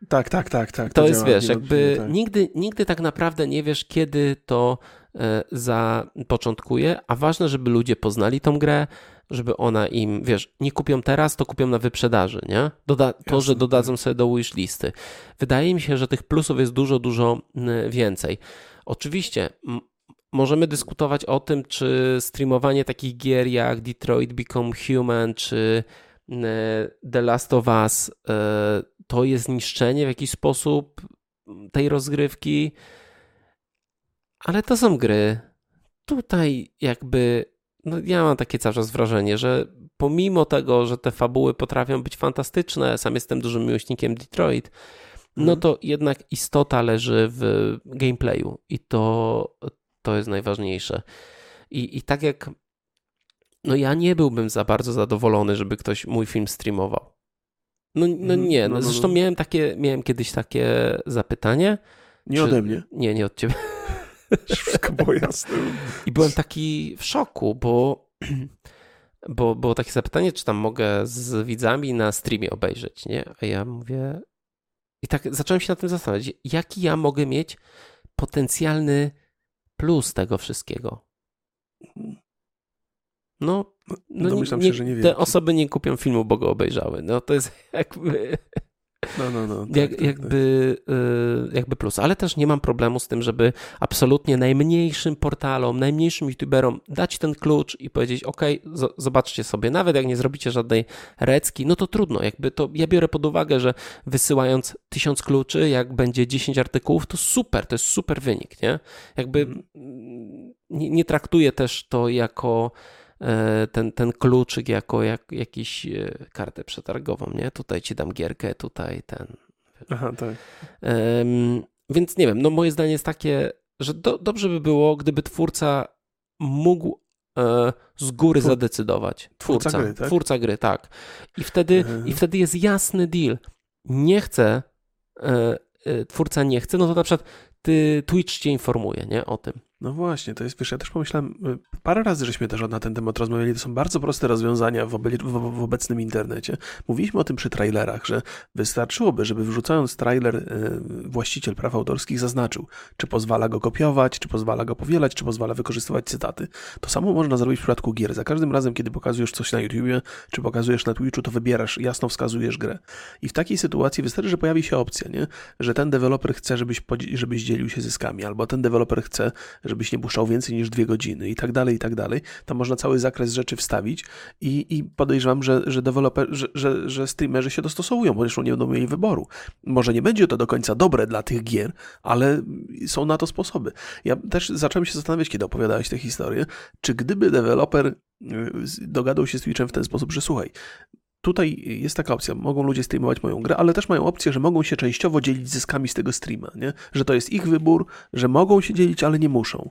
[0.09, 0.93] Tak, tak, tak, tak.
[0.93, 2.09] To, to jest, wiesz, jakby tak.
[2.11, 4.77] Nigdy, nigdy tak naprawdę nie wiesz, kiedy to
[5.51, 8.87] zapoczątkuje, a ważne, żeby ludzie poznali tą grę,
[9.29, 12.71] żeby ona im, wiesz, nie kupią teraz, to kupią na wyprzedaży, nie?
[12.87, 14.91] Doda to, że dodadzą sobie do listy.
[15.39, 17.41] Wydaje mi się, że tych plusów jest dużo, dużo
[17.89, 18.37] więcej.
[18.85, 19.49] Oczywiście
[20.31, 25.83] możemy dyskutować o tym, czy streamowanie takich gier jak Detroit Become Human, czy
[27.11, 31.01] The Last of Us e, to jest niszczenie w jakiś sposób
[31.71, 32.71] tej rozgrywki,
[34.45, 35.39] ale to są gry.
[36.05, 37.45] Tutaj jakby
[37.85, 39.67] no ja mam takie cały czas wrażenie, że
[39.97, 44.71] pomimo tego, że te fabuły potrafią być fantastyczne, sam jestem dużym miłośnikiem Detroit,
[45.37, 45.59] no mhm.
[45.59, 47.41] to jednak istota leży w
[47.85, 49.55] gameplayu i to,
[50.01, 51.01] to jest najważniejsze.
[51.71, 52.49] I, I tak jak
[53.63, 57.13] no ja nie byłbym za bardzo zadowolony, żeby ktoś mój film streamował.
[57.95, 58.49] No, no mhm.
[58.49, 59.13] nie, no, no, no zresztą no.
[59.13, 61.77] miałem takie, miałem kiedyś takie zapytanie.
[62.27, 62.43] Nie czy...
[62.43, 62.83] ode mnie.
[62.91, 63.53] Nie, nie od ciebie.
[64.45, 65.57] Wszystko było jasne.
[66.05, 68.05] I byłem taki w szoku, bo,
[69.29, 73.33] bo było takie zapytanie, czy tam mogę z widzami na streamie obejrzeć, nie?
[73.41, 74.21] A ja mówię...
[75.03, 77.57] I tak zacząłem się na tym zastanawiać, jaki ja mogę mieć
[78.15, 79.11] potencjalny
[79.77, 81.05] plus tego wszystkiego.
[83.41, 83.75] No,
[84.09, 87.01] no Domyślam nie, się, że nie Te osoby nie kupią filmu, bo go obejrzały.
[87.01, 88.37] No to jest jakby...
[89.17, 89.65] No, no, no.
[89.65, 91.55] Tak, Jak, tak, jakby, tak.
[91.55, 91.99] jakby plus.
[91.99, 97.35] Ale też nie mam problemu z tym, żeby absolutnie najmniejszym portalom, najmniejszym youtuberom dać ten
[97.35, 98.41] klucz i powiedzieć: OK,
[98.97, 100.85] zobaczcie sobie, nawet jak nie zrobicie żadnej
[101.19, 102.23] recki, no to trudno.
[102.23, 103.73] Jakby to ja biorę pod uwagę, że
[104.05, 108.79] wysyłając tysiąc kluczy, jak będzie 10 artykułów, to super, to jest super wynik, nie?
[109.17, 109.63] Jakby mhm.
[110.69, 112.71] nie, nie traktuję też to jako
[113.71, 117.51] ten, ten kluczyk jako jak, jakiś e, kartę przetargową, nie?
[117.51, 119.27] Tutaj ci dam gierkę, tutaj ten.
[119.89, 120.35] Aha, tak.
[120.81, 125.23] Um, więc nie wiem, no moje zdanie jest takie, że do, dobrze by było, gdyby
[125.23, 125.87] twórca
[126.39, 126.99] mógł
[127.37, 128.49] e, z góry Twór...
[128.49, 129.29] zadecydować.
[129.37, 130.07] Twórca, twórca gry, tak?
[130.07, 130.89] Twórca gry, tak.
[131.37, 132.07] I wtedy, mhm.
[132.07, 133.37] i wtedy jest jasny deal.
[133.85, 134.63] Nie chce,
[135.19, 137.29] e, e, twórca nie chce, no to na przykład
[137.61, 139.53] ty, Twitch cię informuje nie, o tym.
[139.83, 141.35] No właśnie, to jest, wiesz, ja też pomyślałem,
[141.75, 144.99] y, parę razy żeśmy też na ten temat rozmawiali, to są bardzo proste rozwiązania w,
[145.23, 146.57] w, w obecnym internecie.
[146.87, 148.21] Mówiliśmy o tym przy trailerach, że
[148.55, 152.67] wystarczyłoby, żeby wrzucając trailer y, właściciel praw autorskich zaznaczył,
[152.97, 156.47] czy pozwala go kopiować, czy pozwala go powielać, czy pozwala wykorzystywać cytaty.
[156.79, 158.13] To samo można zrobić w przypadku gier.
[158.13, 162.09] Za każdym razem, kiedy pokazujesz coś na YouTubie, czy pokazujesz na Twitchu, to wybierasz, jasno
[162.09, 162.79] wskazujesz grę.
[163.21, 165.27] I w takiej sytuacji wystarczy, że pojawi się opcja, nie?
[165.59, 166.81] że ten deweloper chce, żebyś,
[167.13, 169.31] żebyś dzielił się zyskami, albo ten deweloper chce,
[169.73, 172.21] żebyś nie puszczał więcej niż dwie godziny i tak dalej, i tak dalej.
[172.45, 174.05] Tam można cały zakres rzeczy wstawić
[174.41, 178.51] i, i podejrzewam, że, że deweloper, że, że, że streamerzy się dostosowują, bo zresztą nie
[178.51, 179.27] będą mieli wyboru.
[179.63, 181.71] Może nie będzie to do końca dobre dla tych gier,
[182.03, 182.41] ale
[182.87, 183.71] są na to sposoby.
[184.05, 186.45] Ja też zacząłem się zastanawiać, kiedy opowiadałeś tę historię,
[186.81, 187.95] czy gdyby deweloper y,
[188.81, 190.51] dogadał się z Twitchem w ten sposób, że słuchaj,
[191.23, 194.63] tutaj jest taka opcja, mogą ludzie streamować moją grę, ale też mają opcję, że mogą
[194.63, 196.73] się częściowo dzielić zyskami z tego streama, nie?
[196.93, 199.69] Że to jest ich wybór, że mogą się dzielić, ale nie muszą.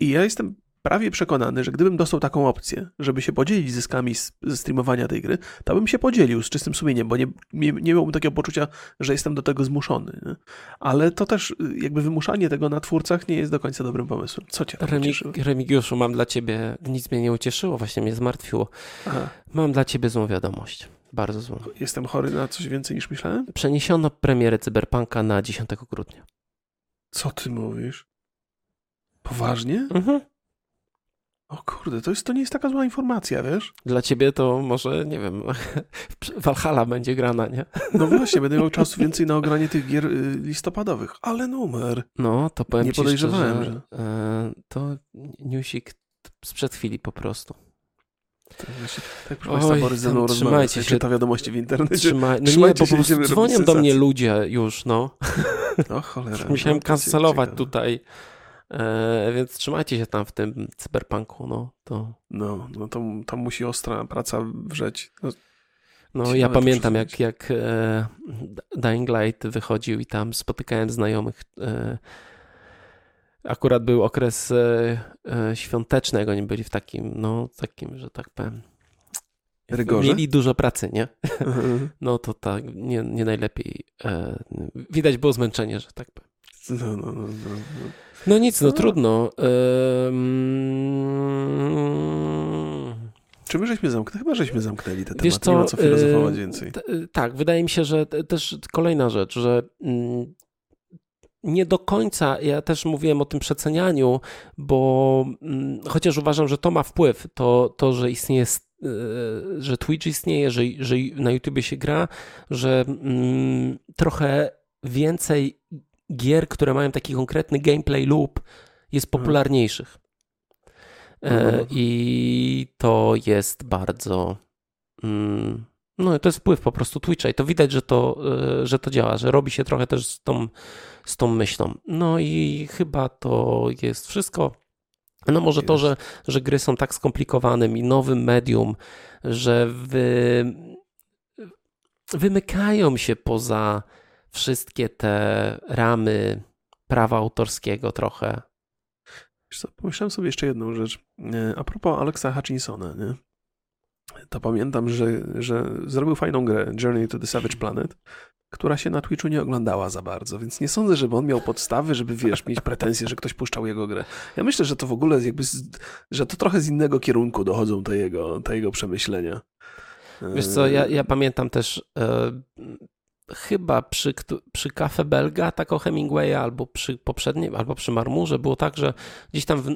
[0.00, 0.54] I ja jestem
[0.86, 5.22] prawie przekonany, że gdybym dostał taką opcję, żeby się podzielić zyskami z, ze streamowania tej
[5.22, 8.68] gry, to bym się podzielił z czystym sumieniem, bo nie, nie, nie miałbym takiego poczucia,
[9.00, 10.20] że jestem do tego zmuszony.
[10.26, 10.36] Nie?
[10.80, 14.46] Ale to też jakby wymuszanie tego na twórcach nie jest do końca dobrym pomysłem.
[14.50, 18.68] Co cię tam Remi Remigiuszu, mam dla ciebie, nic mnie nie ucieszyło, właśnie mnie zmartwiło.
[19.06, 19.28] Aha.
[19.54, 20.88] Mam dla ciebie złą wiadomość.
[21.12, 21.58] Bardzo złą.
[21.80, 23.46] Jestem chory na coś więcej niż myślałem?
[23.54, 26.26] Przeniesiono premierę Cyberpunka na 10 grudnia.
[27.10, 28.06] Co ty mówisz?
[29.22, 29.88] Poważnie?
[29.94, 30.20] Mhm.
[31.48, 33.72] O kurde, to, jest, to nie jest taka zła informacja, wiesz?
[33.86, 35.42] Dla ciebie to może, nie wiem,
[36.44, 37.64] Valhalla będzie grana, nie?
[37.94, 42.02] No właśnie, będę miał czasu więcej na ogranie tych gier y, listopadowych, ale numer.
[42.18, 43.98] No, to powiem nie ci podejrzewałem, szczerze, że...
[43.98, 44.96] E, to
[45.38, 45.94] newsik
[46.44, 47.54] sprzed chwili po prostu.
[48.58, 48.66] Tak,
[49.28, 50.88] tak proszę Państwa, Borys ze mną trzymajcie się.
[50.90, 51.96] czyta wiadomości w internecie.
[51.96, 55.10] Trzymaj, no trzymajcie nie, bo się, dzwonią do mnie ludzie już, no.
[55.90, 56.48] O cholera.
[56.48, 58.00] Musiałem no, kancelować tutaj
[58.70, 62.12] E, więc trzymajcie się tam w tym cyberpunku, no to...
[62.30, 65.12] No, no to tam musi ostra praca wrzeć.
[65.22, 65.30] No,
[66.14, 68.06] no ja pamiętam jak, jak e,
[68.76, 71.42] Dying Light wychodził i tam spotykałem znajomych.
[71.60, 71.98] E,
[73.44, 74.52] akurat był okres
[75.54, 78.62] świąteczny, jak oni byli w takim, no takim, że tak powiem...
[79.70, 80.08] Rygorze?
[80.08, 81.08] Mieli dużo pracy, nie?
[81.40, 81.90] Mhm.
[82.00, 83.84] No to tak, nie, nie najlepiej.
[84.90, 86.35] Widać było zmęczenie, że tak powiem.
[86.70, 87.28] No, no, no, no.
[88.26, 88.72] No nic, no, no.
[88.72, 89.30] trudno.
[93.48, 94.18] Czy my żeśmy zamknęli?
[94.18, 96.72] Chyba żeśmy zamknęli te tematy, co, nie ma co filozofować więcej.
[97.12, 100.34] tak, wydaje mi się, że też kolejna rzecz, że mm,
[101.42, 104.20] nie do końca, ja też mówiłem o tym przecenianiu,
[104.58, 108.86] bo mm, chociaż uważam, że to ma wpływ, to, to że istnieje e,
[109.58, 112.08] że Twitch istnieje, że, że na YouTube się gra,
[112.50, 114.50] że mm, trochę
[114.82, 115.60] więcej
[116.16, 118.40] gier, które mają taki konkretny gameplay loop,
[118.92, 119.22] jest mhm.
[119.22, 119.98] popularniejszych.
[121.22, 121.66] E, mhm.
[121.70, 124.36] I to jest bardzo.
[125.02, 125.64] Mm,
[125.98, 128.16] no, to jest wpływ po prostu Twitcha i to widać, że to,
[128.62, 130.48] e, że to działa, że robi się trochę też z tą,
[131.04, 131.74] z tą myślą.
[131.86, 134.52] No i chyba to jest wszystko.
[135.26, 135.96] No może to, że,
[136.28, 138.76] że gry są tak skomplikowanym i nowym medium,
[139.24, 140.44] że wy,
[142.12, 143.82] wymykają się poza
[144.36, 146.42] wszystkie te ramy
[146.88, 148.42] prawa autorskiego trochę.
[149.54, 150.98] Co, pomyślałem sobie jeszcze jedną rzecz.
[151.18, 153.14] E, a propos Alexa Hutchinsona, nie?
[154.28, 157.96] to pamiętam, że, że zrobił fajną grę Journey to the Savage Planet,
[158.52, 161.94] która się na Twitchu nie oglądała za bardzo, więc nie sądzę, żeby on miał podstawy,
[161.94, 164.04] żeby, wiesz, mieć pretensje, że ktoś puszczał jego grę.
[164.36, 165.62] Ja myślę, że to w ogóle jakby, z,
[166.10, 169.40] że to trochę z innego kierunku dochodzą te jego, te jego przemyślenia.
[170.34, 172.32] Wiesz co, ja, ja pamiętam też e,
[173.34, 174.14] chyba przy,
[174.52, 178.94] przy Cafe Belga, tak o Hemingwaya, albo przy poprzednim, albo przy Marmurze było tak, że
[179.32, 179.70] gdzieś tam w,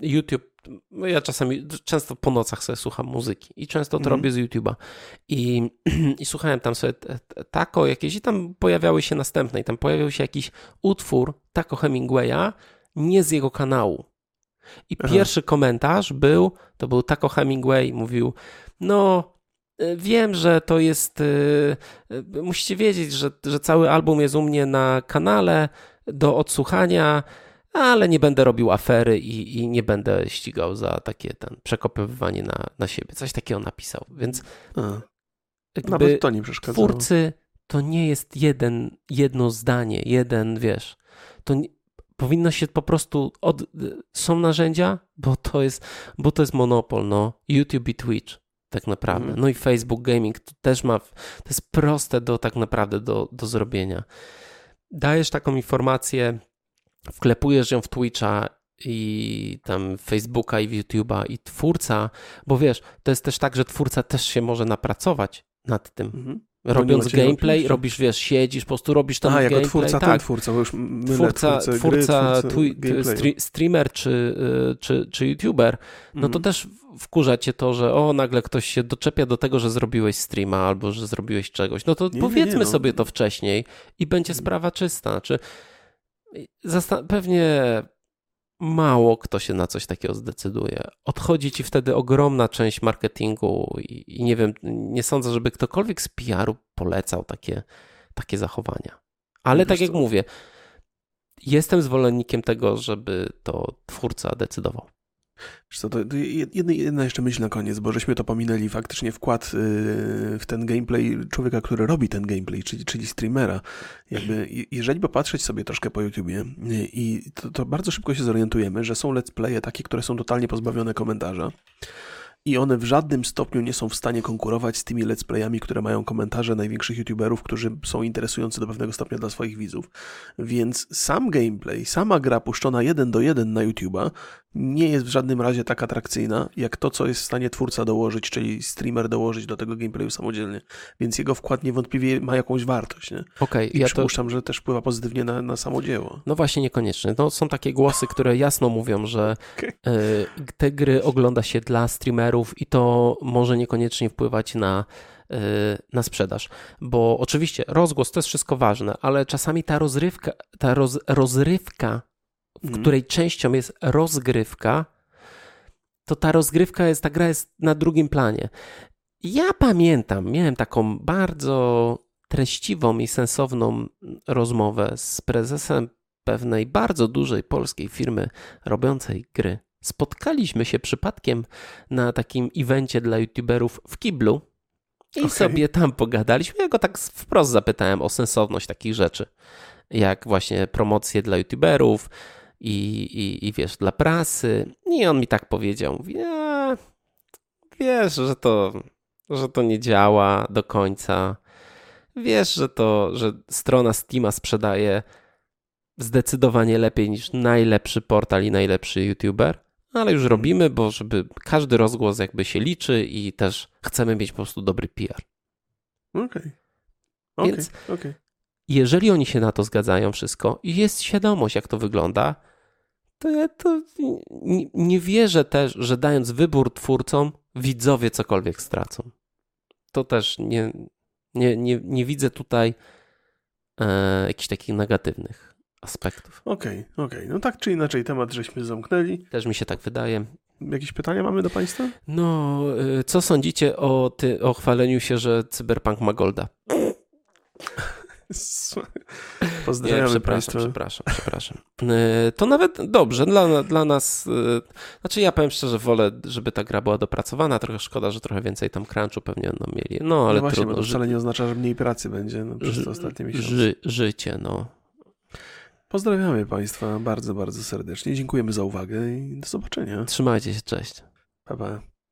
[0.00, 0.58] YouTube,
[0.90, 4.10] no ja czasami, często po nocach sobie słucham muzyki i często to mm.
[4.10, 4.74] robię z YouTube'a
[5.28, 5.70] I,
[6.20, 6.94] i słuchałem tam sobie
[7.50, 10.50] tako jakieś i tam pojawiały się następne i tam pojawił się jakiś
[10.82, 12.52] utwór tako Hemingwaya,
[12.96, 14.04] nie z jego kanału.
[14.90, 15.14] I Aha.
[15.14, 18.34] pierwszy komentarz był, to był tako Hemingway, mówił,
[18.80, 19.24] no
[19.96, 21.20] Wiem, że to jest.
[21.20, 21.76] Y,
[22.12, 25.68] y, musicie wiedzieć, że, że cały album jest u mnie na kanale
[26.06, 27.22] do odsłuchania,
[27.72, 32.66] ale nie będę robił afery i, i nie będę ścigał za takie ten przekopywanie na,
[32.78, 33.14] na siebie.
[33.14, 34.04] Coś takiego napisał.
[34.10, 34.42] Więc.
[35.88, 36.88] Nawet to nie przeszkadzało.
[36.88, 37.32] Twórcy
[37.66, 40.96] to nie jest jeden, jedno zdanie, jeden, wiesz.
[41.44, 41.68] To nie,
[42.18, 43.32] Powinno się po prostu.
[43.40, 43.62] Od...
[44.12, 45.84] Są narzędzia, bo to jest,
[46.18, 47.08] bo to jest monopol.
[47.08, 47.32] No.
[47.48, 48.36] YouTube i Twitch,
[48.68, 49.28] tak naprawdę.
[49.28, 49.40] Mhm.
[49.40, 50.98] No i Facebook Gaming to też ma.
[50.98, 54.04] To jest proste do tak naprawdę do, do zrobienia.
[54.90, 56.38] Dajesz taką informację,
[57.12, 58.48] wklepujesz ją w Twitcha
[58.84, 62.10] i tam Facebooka i YouTube'a i twórca,
[62.46, 66.06] bo wiesz, to jest też tak, że twórca też się może napracować nad tym.
[66.06, 66.40] Mhm.
[66.74, 67.68] Robiąc gameplay, robić?
[67.68, 69.68] robisz, wiesz, siedzisz, po prostu robisz tam A, jako gameplay.
[69.70, 72.42] twórca, tak, ten twórca, bo już mylę twórca, twórcę twórca,
[72.76, 74.10] gry, twi- stre- streamer czy,
[74.72, 75.76] y, czy, czy youtuber,
[76.14, 76.42] no to Mhm.
[76.42, 80.56] też wkurza cię to, że o, nagle ktoś się doczepia do tego, że zrobiłeś streama
[80.56, 81.86] albo że zrobiłeś czegoś.
[81.86, 82.70] No to Nie, powiedzmy nie, no.
[82.70, 83.64] sobie to wcześniej
[83.98, 85.20] i będzie sprawa czysta.
[86.64, 87.52] Zasta- pewnie
[88.60, 90.82] mało kto się na coś takiego zdecyduje.
[91.04, 96.08] Odchodzi ci wtedy ogromna część marketingu i, i nie wiem, nie sądzę, żeby ktokolwiek z
[96.08, 97.62] PR-u polecał takie,
[98.14, 98.98] takie zachowania.
[99.42, 99.98] Ale Wiesz tak jak co?
[99.98, 100.24] mówię,
[101.46, 104.86] jestem zwolennikiem tego, żeby to twórca decydował.
[105.70, 105.98] Co, to
[106.54, 108.68] jedna, jedna jeszcze myśl na koniec, bo żeśmy to pominęli.
[108.68, 109.48] Faktycznie wkład y,
[110.38, 113.60] w ten gameplay człowieka, który robi ten gameplay, czyli, czyli streamera.
[114.10, 116.44] Jakby, je- jeżeli popatrzeć sobie troszkę po YouTubie y,
[116.92, 120.48] i to, to bardzo szybko się zorientujemy, że są let's playe takie, które są totalnie
[120.48, 121.52] pozbawione komentarza.
[122.48, 125.82] I one w żadnym stopniu nie są w stanie konkurować z tymi let's playami, które
[125.82, 129.90] mają komentarze największych youtuberów, którzy są interesujący do pewnego stopnia dla swoich widzów.
[130.38, 134.10] Więc sam gameplay, sama gra puszczona jeden do jeden na YouTube'a
[134.54, 138.30] nie jest w żadnym razie tak atrakcyjna, jak to, co jest w stanie twórca dołożyć,
[138.30, 140.60] czyli streamer dołożyć do tego gameplayu samodzielnie.
[141.00, 143.24] Więc jego wkład niewątpliwie ma jakąś wartość, nie?
[143.40, 146.20] Okej, I ja to, przypuszczam, że też wpływa pozytywnie na, na samo dzieło.
[146.26, 147.14] No właśnie niekoniecznie.
[147.18, 149.70] No, są takie głosy, które jasno mówią, że Okej.
[149.86, 154.84] e, te gry ogląda się dla streamerów i to może niekoniecznie wpływać na,
[155.30, 155.38] e,
[155.92, 156.48] na sprzedaż.
[156.80, 162.02] Bo oczywiście rozgłos to jest wszystko ważne, ale czasami ta rozrywka, ta roz, rozrywka,
[162.62, 162.82] w Mhm.
[162.82, 164.84] której częścią jest rozgrywka,
[166.04, 168.48] to ta rozgrywka jest, ta gra jest na drugim planie.
[169.22, 173.86] Ja pamiętam, miałem taką bardzo treściwą i sensowną
[174.28, 175.88] rozmowę z prezesem
[176.24, 178.28] pewnej bardzo dużej polskiej firmy
[178.64, 179.58] robiącej gry.
[179.80, 181.44] Spotkaliśmy się przypadkiem
[181.90, 184.40] na takim evencie dla youtuberów w Kiblu
[185.16, 185.30] i Okej.
[185.30, 186.60] sobie tam pogadaliśmy.
[186.60, 189.26] Ja go tak wprost zapytałem o sensowność takich rzeczy,
[189.90, 192.10] jak właśnie promocje dla youtuberów
[192.60, 194.74] i, i, i wiesz, dla prasy.
[194.86, 196.14] I on mi tak powiedział, mówi,
[197.80, 198.72] wiesz, że to,
[199.30, 201.36] że to nie działa do końca.
[202.16, 205.02] Wiesz, że to, że strona Steama sprzedaje
[205.98, 209.58] zdecydowanie lepiej niż najlepszy portal i najlepszy youtuber,
[209.98, 214.36] ale już robimy, bo żeby każdy rozgłos jakby się liczy i też chcemy mieć po
[214.36, 215.22] prostu dobry PR.
[216.14, 216.52] Okej.
[217.36, 218.14] Okej, Więc- okej.
[218.68, 222.34] Jeżeli oni się na to zgadzają wszystko i jest świadomość, jak to wygląda,
[223.18, 223.82] to ja to
[224.30, 229.10] nie, nie wierzę też, że dając wybór twórcom, widzowie cokolwiek stracą.
[229.92, 230.72] To też nie,
[231.34, 232.74] nie, nie, nie widzę tutaj
[233.80, 236.42] e, jakichś takich negatywnych aspektów.
[236.44, 237.28] Okej, okej.
[237.28, 239.18] No tak czy inaczej temat żeśmy zamknęli.
[239.18, 240.24] Też mi się tak wydaje.
[240.60, 241.84] Jakieś pytania mamy do Państwa?
[242.08, 242.60] No,
[243.00, 246.48] y, co sądzicie o, ty, o chwaleniu się, że Cyberpunk ma Golda?
[249.42, 250.22] Nie, Pozdrawiamy przepraszam,
[250.52, 250.58] Państwa.
[250.58, 251.58] przepraszam, przepraszam.
[252.28, 254.26] Y, To nawet dobrze dla, dla nas.
[254.26, 254.30] y,
[255.00, 257.58] Znaczy, ja powiem szczerze, wolę, żeby ta gra była dopracowana.
[257.58, 259.98] Trochę szkoda, że trochę więcej tam crunchu pewnie będą mieli.
[260.08, 260.74] No, ale no właśnie, trudno.
[260.74, 263.48] to wcale nie oznacza, że mniej pracy będzie no, przez ży, te ostatnie miesiące.
[263.48, 264.66] ży, życie, no.
[265.88, 268.14] Pozdrawiamy Państwa bardzo, bardzo serdecznie.
[268.14, 270.04] Dziękujemy za uwagę i do zobaczenia.
[270.04, 271.04] Trzymajcie się, cześć.
[271.44, 271.80] Pa, pa.